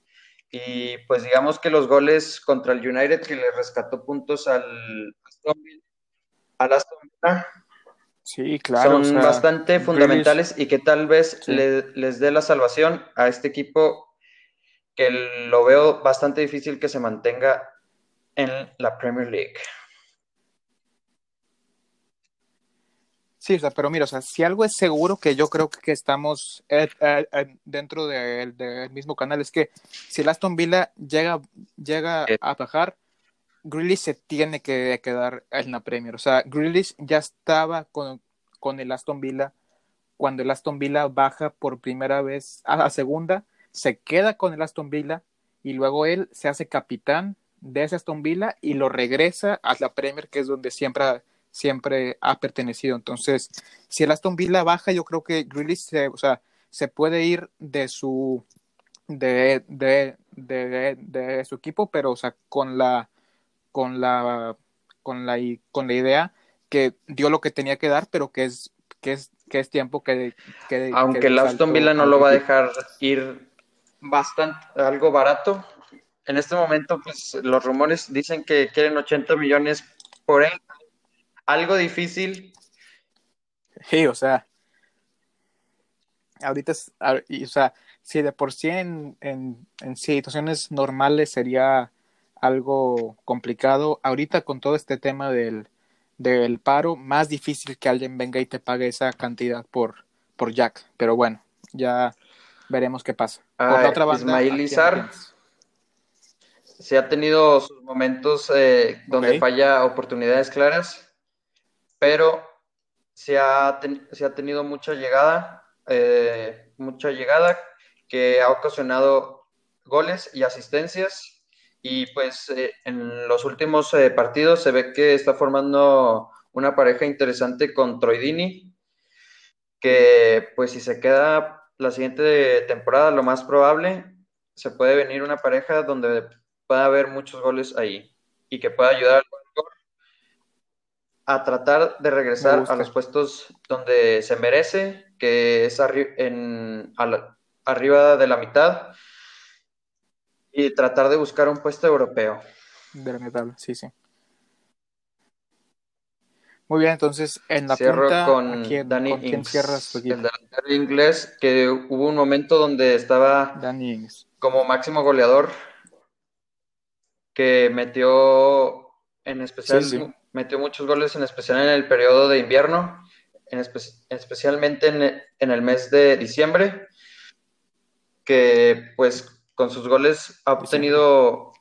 Y 0.51 0.97
pues 1.07 1.23
digamos 1.23 1.59
que 1.59 1.69
los 1.69 1.87
goles 1.87 2.41
contra 2.41 2.73
el 2.73 2.85
United 2.85 3.21
que 3.21 3.37
le 3.37 3.51
rescató 3.51 4.03
puntos 4.03 4.49
al 4.49 5.15
Aston 5.23 5.63
Villa, 5.63 7.47
sí, 8.35 8.59
claro, 8.59 9.03
son 9.03 9.15
bastante 9.15 9.79
fundamentales 9.79 10.55
y 10.57 10.67
que 10.67 10.79
tal 10.79 11.07
vez 11.07 11.47
les 11.47 12.19
dé 12.19 12.31
la 12.31 12.41
salvación 12.41 13.03
a 13.15 13.27
este 13.27 13.47
equipo 13.49 14.15
que 14.95 15.09
lo 15.47 15.65
veo 15.65 16.01
bastante 16.01 16.41
difícil 16.41 16.79
que 16.79 16.89
se 16.89 16.99
mantenga 16.99 17.69
en 18.35 18.49
la 18.77 18.97
Premier 18.97 19.29
League. 19.29 19.53
Sí, 23.37 23.55
o 23.55 23.59
sea, 23.59 23.71
pero 23.71 23.89
mira, 23.89 24.05
o 24.05 24.07
sea, 24.07 24.21
si 24.21 24.43
algo 24.43 24.63
es 24.63 24.73
seguro 24.77 25.17
que 25.17 25.35
yo 25.35 25.47
creo 25.47 25.67
que 25.67 25.91
estamos 25.91 26.63
eh, 26.69 26.87
eh, 26.99 27.27
eh, 27.31 27.57
dentro 27.65 28.05
del 28.05 28.53
mismo 28.91 29.15
canal 29.15 29.41
es 29.41 29.49
que 29.49 29.71
si 30.09 30.21
el 30.21 30.29
Aston 30.29 30.55
Villa 30.55 30.93
llega, 30.95 31.41
llega 31.75 32.27
a 32.39 32.53
bajar, 32.53 32.95
Grealish 33.63 33.99
se 33.99 34.13
tiene 34.13 34.61
que 34.61 34.99
quedar 35.03 35.43
en 35.51 35.71
la 35.71 35.81
Premier. 35.81 36.15
O 36.15 36.19
sea, 36.19 36.43
Grealish 36.45 36.95
ya 36.97 37.17
estaba 37.17 37.85
con, 37.85 38.21
con 38.59 38.79
el 38.79 38.91
Aston 38.91 39.21
Villa 39.21 39.53
cuando 40.21 40.43
el 40.43 40.51
Aston 40.51 40.77
Villa 40.77 41.07
baja 41.07 41.49
por 41.49 41.79
primera 41.79 42.21
vez 42.21 42.61
a 42.63 42.77
la 42.77 42.91
segunda, 42.91 43.43
se 43.71 43.97
queda 43.97 44.37
con 44.37 44.53
el 44.53 44.61
Aston 44.61 44.91
Villa 44.91 45.23
y 45.63 45.73
luego 45.73 46.05
él 46.05 46.29
se 46.31 46.47
hace 46.47 46.67
capitán 46.67 47.37
de 47.59 47.85
ese 47.85 47.95
Aston 47.95 48.21
Villa 48.21 48.55
y 48.61 48.75
lo 48.75 48.87
regresa 48.87 49.59
a 49.63 49.75
la 49.79 49.95
Premier, 49.95 50.29
que 50.29 50.37
es 50.37 50.45
donde 50.45 50.69
siempre 50.69 51.23
siempre 51.49 52.19
ha 52.21 52.39
pertenecido. 52.39 52.95
Entonces, 52.95 53.49
si 53.87 54.03
el 54.03 54.11
Aston 54.11 54.35
Villa 54.35 54.61
baja, 54.63 54.91
yo 54.91 55.05
creo 55.05 55.23
que 55.23 55.41
Grealish 55.41 55.85
se, 55.85 56.07
o 56.09 56.17
sea, 56.17 56.39
se 56.69 56.87
puede 56.87 57.23
ir 57.23 57.49
de 57.57 57.87
su 57.87 58.45
de, 59.07 59.63
de, 59.67 60.17
de, 60.33 60.97
de, 60.99 61.45
su 61.45 61.55
equipo, 61.55 61.89
pero 61.89 62.11
o 62.11 62.15
sea, 62.15 62.35
con 62.47 62.77
la 62.77 63.09
con 63.71 64.01
la 64.01 64.57
con 65.03 65.25
la 65.25 65.37
con 65.71 65.87
la 65.87 65.93
idea 65.93 66.33
que 66.69 66.95
dio 67.07 67.29
lo 67.29 67.41
que 67.41 67.51
tenía 67.51 67.77
que 67.77 67.89
dar, 67.89 68.07
pero 68.09 68.31
que 68.31 68.45
es 68.45 68.71
que 69.01 69.13
es 69.13 69.31
que 69.49 69.59
es 69.59 69.69
tiempo 69.69 70.03
que, 70.03 70.33
que 70.69 70.91
aunque 70.93 71.27
el 71.27 71.37
Aston 71.37 71.73
Villa 71.73 71.93
no 71.93 72.05
lo 72.05 72.19
va 72.19 72.29
a 72.29 72.31
dejar 72.31 72.71
ir 73.01 73.51
bastante 73.99 74.59
algo 74.75 75.11
barato. 75.11 75.65
En 76.25 76.37
este 76.37 76.55
momento, 76.55 77.01
pues 77.03 77.33
los 77.43 77.63
rumores 77.63 78.13
dicen 78.13 78.43
que 78.43 78.69
quieren 78.73 78.95
80 78.95 79.35
millones 79.35 79.83
por 80.25 80.43
él, 80.43 80.53
algo 81.45 81.75
difícil. 81.75 82.53
Sí, 83.89 84.07
o 84.07 84.15
sea. 84.15 84.47
ahorita, 86.41 86.71
es, 86.71 86.93
o 86.99 87.47
sea, 87.47 87.73
si 88.01 88.21
de 88.21 88.31
por 88.31 88.53
sí 88.53 88.69
en, 88.69 89.17
en, 89.19 89.67
en, 89.81 89.97
situaciones 89.97 90.71
normales 90.71 91.31
sería 91.31 91.91
algo 92.41 93.17
complicado, 93.23 93.99
ahorita 94.03 94.41
con 94.41 94.59
todo 94.59 94.75
este 94.75 94.97
tema 94.97 95.31
del, 95.31 95.67
del 96.17 96.59
paro, 96.59 96.95
más 96.95 97.29
difícil 97.29 97.77
que 97.77 97.87
alguien 97.87 98.17
venga 98.17 98.39
y 98.39 98.45
te 98.45 98.59
pague 98.59 98.87
esa 98.87 99.13
cantidad 99.13 99.65
por, 99.71 100.05
por 100.35 100.51
Jack. 100.51 100.83
Pero 100.97 101.15
bueno, 101.15 101.41
ya 101.71 102.13
veremos 102.67 103.03
qué 103.03 103.13
pasa. 103.13 103.41
Por 103.55 103.81
la 103.81 103.89
otra 103.89 104.05
banda, 104.05 104.41
Ismail 104.43 104.69
se 106.81 106.97
ha 106.97 107.07
tenido 107.07 107.61
sus 107.61 107.81
momentos 107.83 108.51
eh, 108.53 109.03
donde 109.07 109.39
falla 109.39 109.85
oportunidades 109.85 110.49
claras, 110.49 111.13
pero 111.99 112.43
se 113.13 113.37
ha, 113.37 113.79
se 114.11 114.25
ha 114.25 114.33
tenido 114.33 114.63
mucha 114.63 114.93
llegada, 114.93 115.63
eh, 115.87 116.73
mucha 116.77 117.11
llegada 117.11 117.57
que 118.07 118.41
ha 118.41 118.49
ocasionado 118.49 119.47
goles 119.85 120.31
y 120.33 120.43
asistencias. 120.43 121.40
Y 121.81 122.07
pues 122.13 122.49
eh, 122.49 122.71
en 122.85 123.27
los 123.27 123.43
últimos 123.45 123.91
partidos 124.15 124.63
se 124.63 124.71
ve 124.71 124.93
que 124.93 125.13
está 125.13 125.33
formando 125.33 126.29
una 126.51 126.75
pareja 126.75 127.05
interesante 127.05 127.73
con 127.73 127.99
Troidini, 127.99 128.73
que 129.79 130.49
pues 130.55 130.71
si 130.71 130.79
se 130.79 130.99
queda 130.99 131.63
la 131.77 131.91
siguiente 131.91 132.61
temporada, 132.67 133.11
lo 133.11 133.23
más 133.23 133.43
probable, 133.43 134.05
se 134.53 134.71
puede 134.71 134.95
venir 134.95 135.23
una 135.23 135.37
pareja 135.37 135.81
donde 135.81 136.27
pueda 136.67 136.85
haber 136.85 137.07
muchos 137.07 137.41
goles 137.41 137.75
ahí 137.75 138.15
y 138.49 138.59
que 138.59 138.69
pueda 138.69 138.91
ayudar 138.91 139.15
al 139.15 139.41
a 141.25 141.43
tratar 141.43 141.97
de 141.99 142.11
regresar 142.11 142.65
a 142.67 142.75
los 142.75 142.89
puestos 142.89 143.47
donde 143.69 144.21
se 144.21 144.35
merece, 144.35 145.05
que 145.17 145.65
es 145.65 145.79
en, 146.17 146.93
arriba 147.65 148.17
de 148.17 148.27
la 148.27 148.37
mitad, 148.37 148.93
y 150.51 150.73
tratar 150.75 151.09
de 151.09 151.17
buscar 151.17 151.49
un 151.49 151.57
puesto 151.57 151.87
europeo. 151.87 152.41
De 152.93 153.13
la 153.13 153.19
mitad, 153.19 153.45
sí, 153.57 153.75
sí. 153.75 153.87
Muy 156.67 156.79
bien, 156.79 156.93
entonces 156.93 157.41
en 157.49 157.67
la 157.67 157.75
Cierro 157.75 158.07
con 158.25 158.63
Dani 158.63 159.11
¿con 159.11 159.19
quién 159.19 159.43
cierras 159.43 159.93
el 159.95 160.03
delantero 160.03 160.73
inglés, 160.73 161.37
que 161.41 161.69
hubo 161.69 162.07
un 162.07 162.15
momento 162.15 162.57
donde 162.57 162.95
estaba 162.95 163.59
como 164.39 164.63
máximo 164.63 165.03
goleador 165.03 165.49
que 167.33 167.69
metió 167.73 168.87
en 169.25 169.41
especial, 169.41 170.15
metió 170.31 170.59
muchos 170.59 170.87
goles 170.87 171.13
en 171.17 171.23
especial 171.23 171.59
en 171.59 171.69
el 171.69 171.89
periodo 171.89 172.29
de 172.29 172.39
invierno, 172.39 173.03
en 173.47 173.59
especialmente 174.07 174.87
en, 175.39 175.51
el 175.51 175.61
mes 175.61 175.91
de 175.91 176.15
diciembre, 176.15 176.87
que 178.23 178.93
pues 178.95 179.40
con 179.61 179.69
sus 179.69 179.87
goles 179.87 180.41
ha 180.45 180.53
obtenido 180.53 181.53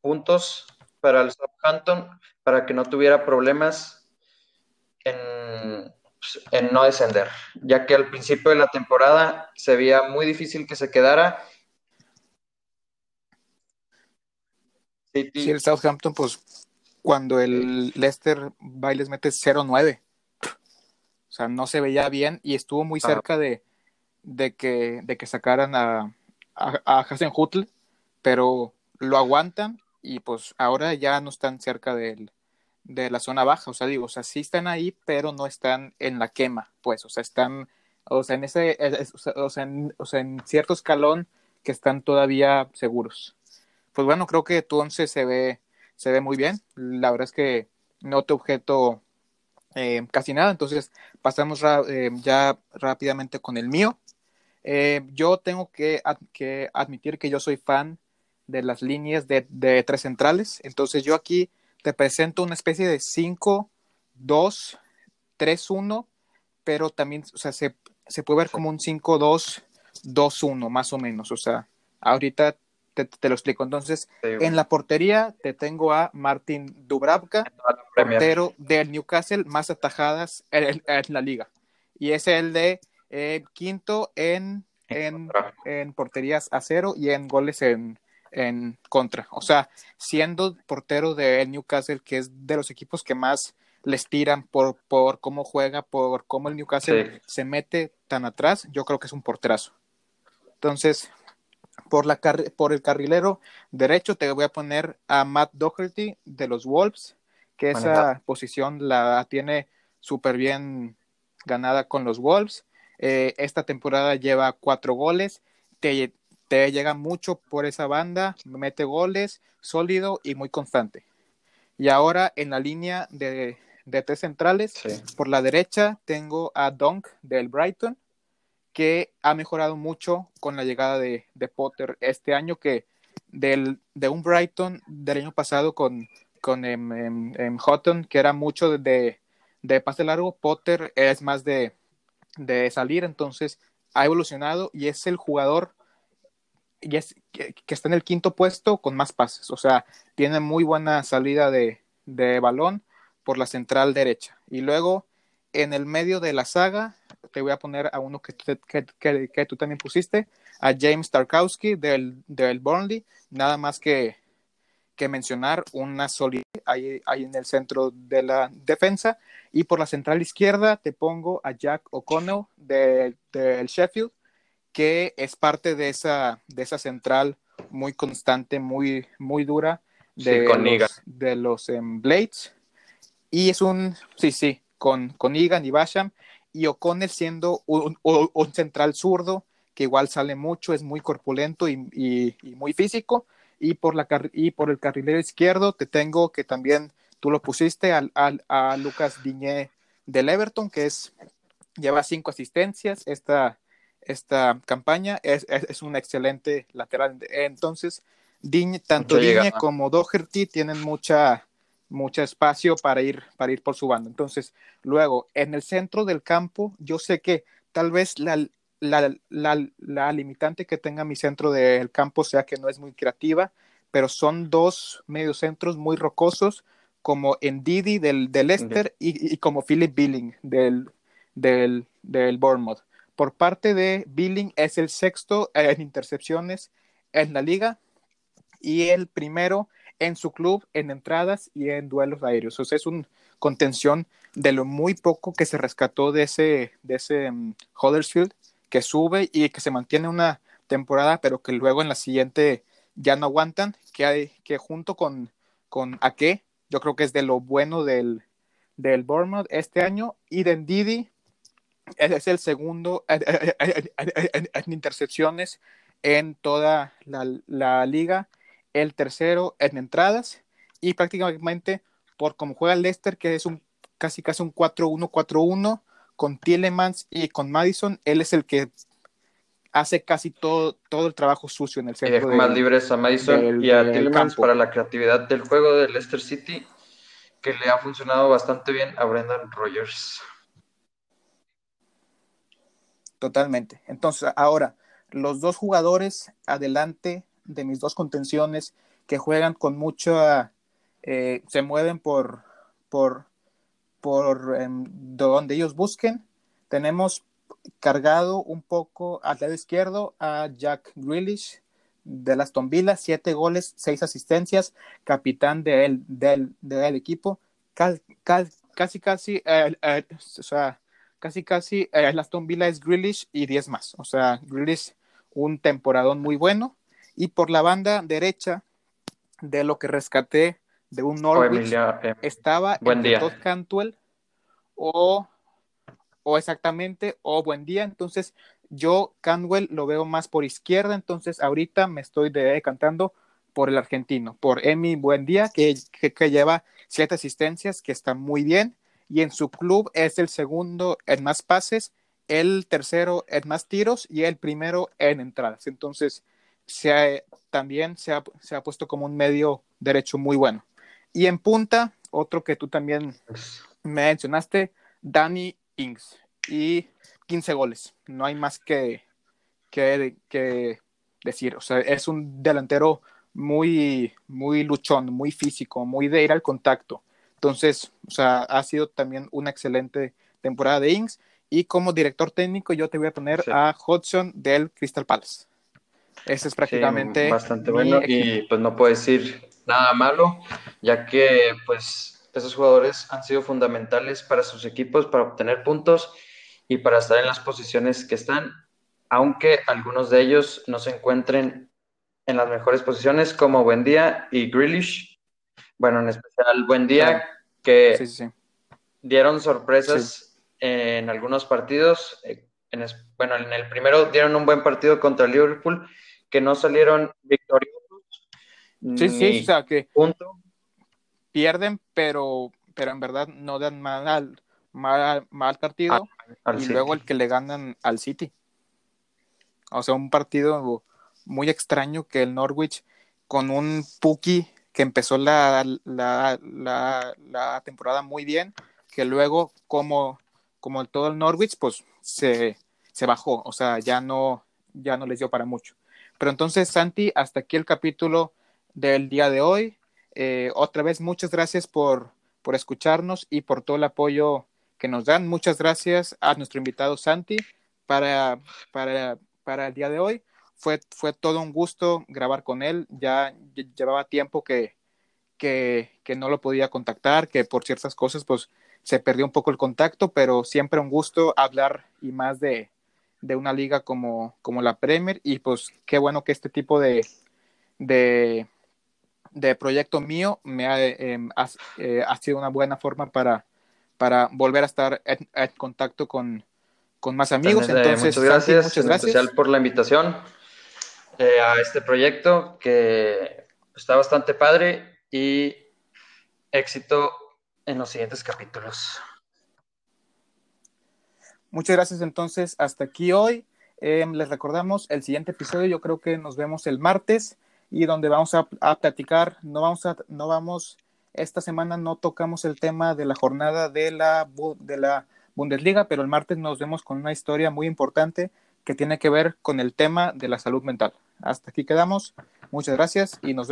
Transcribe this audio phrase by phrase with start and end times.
[0.00, 0.66] puntos
[0.98, 2.10] para el Southampton
[2.42, 4.10] para que no tuviera problemas
[5.04, 5.94] en,
[6.50, 7.28] en no descender,
[7.62, 11.38] ya que al principio de la temporada se veía muy difícil que se quedara
[15.12, 16.40] Sí, el Southampton, pues
[17.00, 20.00] cuando el Leicester va y les mete 0-9.
[20.42, 20.48] O
[21.28, 23.62] sea, no se veía bien y estuvo muy cerca de,
[24.24, 26.12] de, que, de que sacaran a,
[26.54, 27.06] a, a
[28.22, 32.30] pero lo aguantan y pues ahora ya no están cerca de
[32.84, 33.70] la zona baja.
[33.70, 37.04] O sea, digo, o sea, sí están ahí, pero no están en la quema, pues,
[37.04, 37.68] o sea, están,
[38.04, 38.78] o sea, en ese,
[39.36, 41.28] o sea, en, o sea, en cierto escalón
[41.62, 43.36] que están todavía seguros
[43.94, 45.60] pues bueno, creo que tu once se ve,
[45.96, 46.60] se ve muy bien.
[46.74, 47.68] La verdad es que
[48.00, 49.02] no te objeto
[49.74, 50.92] eh, casi nada, entonces
[51.22, 53.98] pasamos eh, ya rápidamente con el mío.
[54.64, 56.02] Eh, yo tengo que,
[56.32, 57.98] que, admitir que yo soy fan
[58.46, 61.50] de las líneas de, de, tres centrales, entonces yo aquí
[61.82, 63.70] te presento una especie de 5,
[64.14, 64.78] 2,
[65.36, 66.08] 3, 1,
[66.64, 67.74] pero también, o sea, se,
[68.06, 69.62] se puede ver como un 5, 2,
[70.04, 71.68] 2, 1, más o menos, o sea,
[72.00, 72.56] ahorita
[72.94, 73.64] te, lo explico.
[73.64, 77.52] Entonces, en la portería te tengo a Martin Dubravka,
[77.94, 81.48] portero del Newcastle, más atajadas en, la liga.
[81.98, 82.80] Y es el de
[83.16, 85.30] eh, quinto en, en,
[85.64, 88.00] en, porterías a cero y en goles en,
[88.32, 89.28] en contra.
[89.30, 93.54] O sea, siendo portero del Newcastle, que es de los equipos que más
[93.84, 98.84] les tiran por, por cómo juega, por cómo el Newcastle se mete tan atrás, yo
[98.84, 99.74] creo que es un porterazo.
[100.54, 101.08] Entonces,
[101.88, 102.18] por, la
[102.56, 103.38] por el carrilero
[103.70, 107.14] derecho te voy a poner a Matt Doherty de los Wolves,
[107.56, 109.68] que esa posición la tiene
[110.00, 110.96] súper bien
[111.46, 112.64] ganada con los Wolves.
[112.98, 115.42] Eh, esta temporada lleva cuatro goles,
[115.80, 116.12] te,
[116.48, 121.04] te, llega mucho por esa banda, mete goles, sólido y muy constante.
[121.76, 124.74] Y ahora en la línea de, de tres centrales,
[125.16, 127.98] por la derecha tengo a Dunk del Brighton,
[128.72, 131.24] que ha mejorado mucho con la llegada de,
[131.54, 132.86] Potter este año, que
[133.28, 136.08] del, de un Brighton del año pasado con,
[136.40, 139.20] con em, em, em, Houghton, que era mucho de,
[139.62, 141.72] de pase largo, Potter es más de,
[142.36, 143.58] de salir, entonces
[143.94, 145.74] ha evolucionado y es el jugador
[146.80, 150.64] y es, que, está en el quinto puesto con más pases, o sea, tiene muy
[150.64, 152.82] buena salida de, de balón
[153.22, 154.38] por la central derecha.
[154.50, 155.06] Y luego
[155.52, 156.96] en el medio de la saga
[157.32, 160.28] te voy a poner a uno que, que, tú también pusiste,
[160.60, 164.16] a James Tarkowski del, del Burnley, nada más que,
[164.96, 169.18] que mencionar una solidez ahí, ahí, en el centro de la defensa.
[169.52, 173.16] Y por la central izquierda te pongo a Jack O'Connell del
[173.66, 174.10] Sheffield,
[174.72, 177.36] que es parte de esa, de esa central
[177.70, 179.80] muy constante, muy, muy dura
[180.16, 180.44] de
[180.78, 182.52] los, de los em, Blades.
[183.30, 186.10] Y es un, sí, sí, con, con Egan y Basham
[186.54, 187.98] y O'Connell siendo un,
[188.52, 193.26] central zurdo, que igual sale mucho, es muy corpulento y, muy físico.
[193.58, 197.92] Y por, la, y por el carrilero izquierdo te tengo que también tú lo pusiste
[197.92, 199.70] al, a Lucas Diñé
[200.06, 201.12] del Everton, que es,
[201.76, 203.58] lleva cinco asistencias esta,
[204.02, 205.18] esta campaña.
[205.22, 207.18] Es, es, un excelente lateral.
[207.30, 208.02] Entonces,
[208.86, 211.46] tanto Digne como Doherty tienen mucha,
[211.88, 214.10] mucho espacio para ir, para ir por su banda.
[214.10, 214.52] Entonces,
[214.82, 218.46] luego, en el centro del campo, yo sé que tal vez la,
[218.84, 219.14] la,
[219.78, 223.52] la, limitante que tenga mi centro del campo sea que no es muy creativa,
[223.90, 226.64] pero son dos mediocentros muy rocosos,
[227.02, 230.90] como Ndidi del, del Leicester y, y, como Philip Billing del,
[231.34, 232.80] del, del Bournemouth.
[233.14, 236.70] Por parte de Billing es el sexto en intercepciones
[237.12, 237.78] en la liga
[238.60, 239.68] y el primero
[239.98, 242.58] en su club en entradas y en duelos aéreos.
[242.58, 243.06] O sea, es una
[243.38, 248.32] contención de lo muy poco que se rescató de ese, de ese um, Huddersfield,
[248.74, 252.64] que sube y que se mantiene una temporada, pero que luego en la siguiente
[252.96, 255.30] ya no aguantan, que, hay, que junto con,
[255.68, 258.24] con Ake, yo creo que es de lo bueno del,
[258.76, 261.08] del Bournemouth este año, y de Ndidi
[261.98, 265.60] es el segundo en, intercepciones
[266.02, 268.28] en toda la, liga
[268.72, 270.42] el tercero en entradas
[270.80, 271.80] y prácticamente
[272.16, 273.62] por como juega Leicester, que es un
[273.98, 275.80] casi casi un 4-1-4-1
[276.16, 278.70] con Tielemans y con Madison, él es el que
[279.72, 282.32] hace casi todo, todo el trabajo sucio en el centro.
[282.32, 286.20] Y más libres a Madison y a Tielemans para la creatividad del juego de Leicester
[286.20, 286.64] City,
[287.40, 290.20] que le ha funcionado bastante bien a Brendan Rogers.
[293.18, 293.82] Totalmente.
[293.86, 294.76] Entonces, ahora,
[295.10, 298.74] los dos jugadores adelante de mis dos contenciones
[299.06, 300.52] que juegan con mucha,
[301.02, 302.42] eh, se mueven por,
[302.88, 303.26] por,
[304.04, 304.84] por em,
[305.16, 306.22] donde ellos busquen.
[306.68, 307.24] Tenemos
[307.80, 311.62] cargado un poco al lado izquierdo a Jack Grealish
[312.04, 314.74] de las Villa, siete goles, seis asistencias,
[315.04, 317.40] capitán del, del, del equipo,
[317.72, 320.80] casi casi, eh, eh, o sea,
[321.18, 324.94] casi casi el Aston Villa es Grealish y diez más, o sea, Grealish
[325.32, 326.76] un temporadón muy bueno,
[327.16, 328.64] y por la banda derecha,
[329.40, 330.58] de lo que rescaté
[330.94, 333.18] de un Norwich, eh, estaba buen día.
[333.18, 333.96] Todd Cantwell
[334.74, 335.28] o,
[336.22, 337.84] o exactamente, o buen día.
[337.84, 338.34] Entonces,
[338.70, 343.12] yo Cantwell lo veo más por izquierda, entonces ahorita me estoy decantando
[343.52, 348.42] por el argentino, por Emi Buendía, que, que, que, lleva siete asistencias, que está muy
[348.42, 348.74] bien,
[349.08, 351.92] y en su club es el segundo en más pases,
[352.26, 355.66] el tercero en más tiros y el primero en entradas.
[355.66, 356.24] Entonces,
[356.66, 360.64] se también se ha, se ha, puesto como un medio derecho muy bueno.
[361.14, 363.14] Y en punta, otro que tú también
[363.84, 366.88] mencionaste, Danny Ings, y
[367.26, 367.94] 15 goles.
[368.06, 369.04] No hay más que,
[369.70, 370.80] que, que
[371.24, 371.56] decir.
[371.56, 373.00] O sea, es un delantero
[373.32, 377.02] muy, muy luchón, muy físico, muy de ir al contacto.
[377.36, 381.20] Entonces, o sea, ha sido también una excelente temporada de Ings.
[381.48, 385.46] Y como director técnico, yo te voy a poner a Hudson del Crystal Palace.
[386.26, 387.30] Ese es prácticamente.
[387.30, 390.38] bastante bueno y pues no puedo decir nada malo,
[390.82, 396.12] ya que pues esos jugadores han sido fundamentales para sus equipos, para obtener puntos
[396.68, 398.52] y para estar en las posiciones que están,
[399.08, 401.70] aunque algunos de ellos no se encuentren
[402.26, 405.20] en las mejores posiciones como Buendía y Grealish.
[405.78, 407.28] Bueno, en especial Buendía,
[407.62, 407.98] que
[409.02, 412.20] dieron sorpresas en algunos partidos.
[412.24, 412.84] Eh, en,
[413.16, 415.86] bueno, en el primero dieron un buen partido contra Liverpool
[416.30, 417.83] que no salieron victoriosos.
[418.96, 419.88] Sí, sí, o sea que
[421.32, 424.40] pierden, pero, pero en verdad no dan mal,
[424.72, 426.06] mal, mal partido
[426.58, 428.30] y luego el que le ganan al City.
[429.70, 430.82] O sea, un partido
[431.24, 432.84] muy extraño que el Norwich
[433.26, 438.52] con un Puki que empezó la, la, la, temporada muy bien,
[438.92, 440.18] que luego como,
[440.60, 442.58] como todo el Norwich, pues se,
[442.92, 445.76] se bajó, o sea, ya no, ya no les dio para mucho.
[446.18, 448.32] Pero entonces, Santi, hasta aquí el capítulo
[448.74, 449.78] del día de hoy.
[450.14, 452.10] Eh, otra vez, muchas gracias por,
[452.42, 454.46] por escucharnos y por todo el apoyo
[454.78, 455.26] que nos dan.
[455.28, 457.36] Muchas gracias a nuestro invitado Santi
[457.86, 458.40] para,
[458.72, 460.22] para, para el día de hoy.
[460.56, 462.86] Fue, fue todo un gusto grabar con él.
[462.90, 463.34] Ya
[463.76, 464.74] llevaba tiempo que,
[465.38, 468.50] que, que, no lo podía contactar, que por ciertas cosas pues
[468.82, 472.70] se perdió un poco el contacto, pero siempre un gusto hablar y más de,
[473.20, 477.06] de una liga como, como la Premier y pues qué bueno que este tipo de,
[477.78, 478.46] de,
[479.34, 481.28] de proyecto mío me ha, em,
[481.78, 483.44] eh, ha, sido una buena forma para,
[483.98, 485.28] para volver a estar en,
[485.58, 486.44] contacto con,
[487.00, 487.68] con, más amigos.
[487.68, 489.14] Entonces, muchas gracias, muchas gracias.
[489.14, 490.16] En especial por la invitación
[491.18, 495.54] eh, a este proyecto que está bastante padre y
[496.50, 497.10] éxito
[497.66, 499.00] en los siguientes capítulos.
[501.50, 502.54] Muchas gracias entonces.
[502.58, 503.44] Hasta aquí hoy.
[503.78, 507.36] Em, les recordamos el siguiente episodio, yo creo que nos vemos el martes
[507.70, 510.78] y donde vamos a, a, platicar, no vamos a, no vamos,
[511.12, 514.28] esta semana no tocamos el tema de la jornada de la,
[514.60, 518.30] de la Bundesliga, pero el martes nos vemos con una historia muy importante
[518.64, 520.92] que tiene que ver con el tema de la salud mental.
[521.22, 522.14] Hasta aquí quedamos.
[522.50, 523.42] Muchas gracias y nos vemos.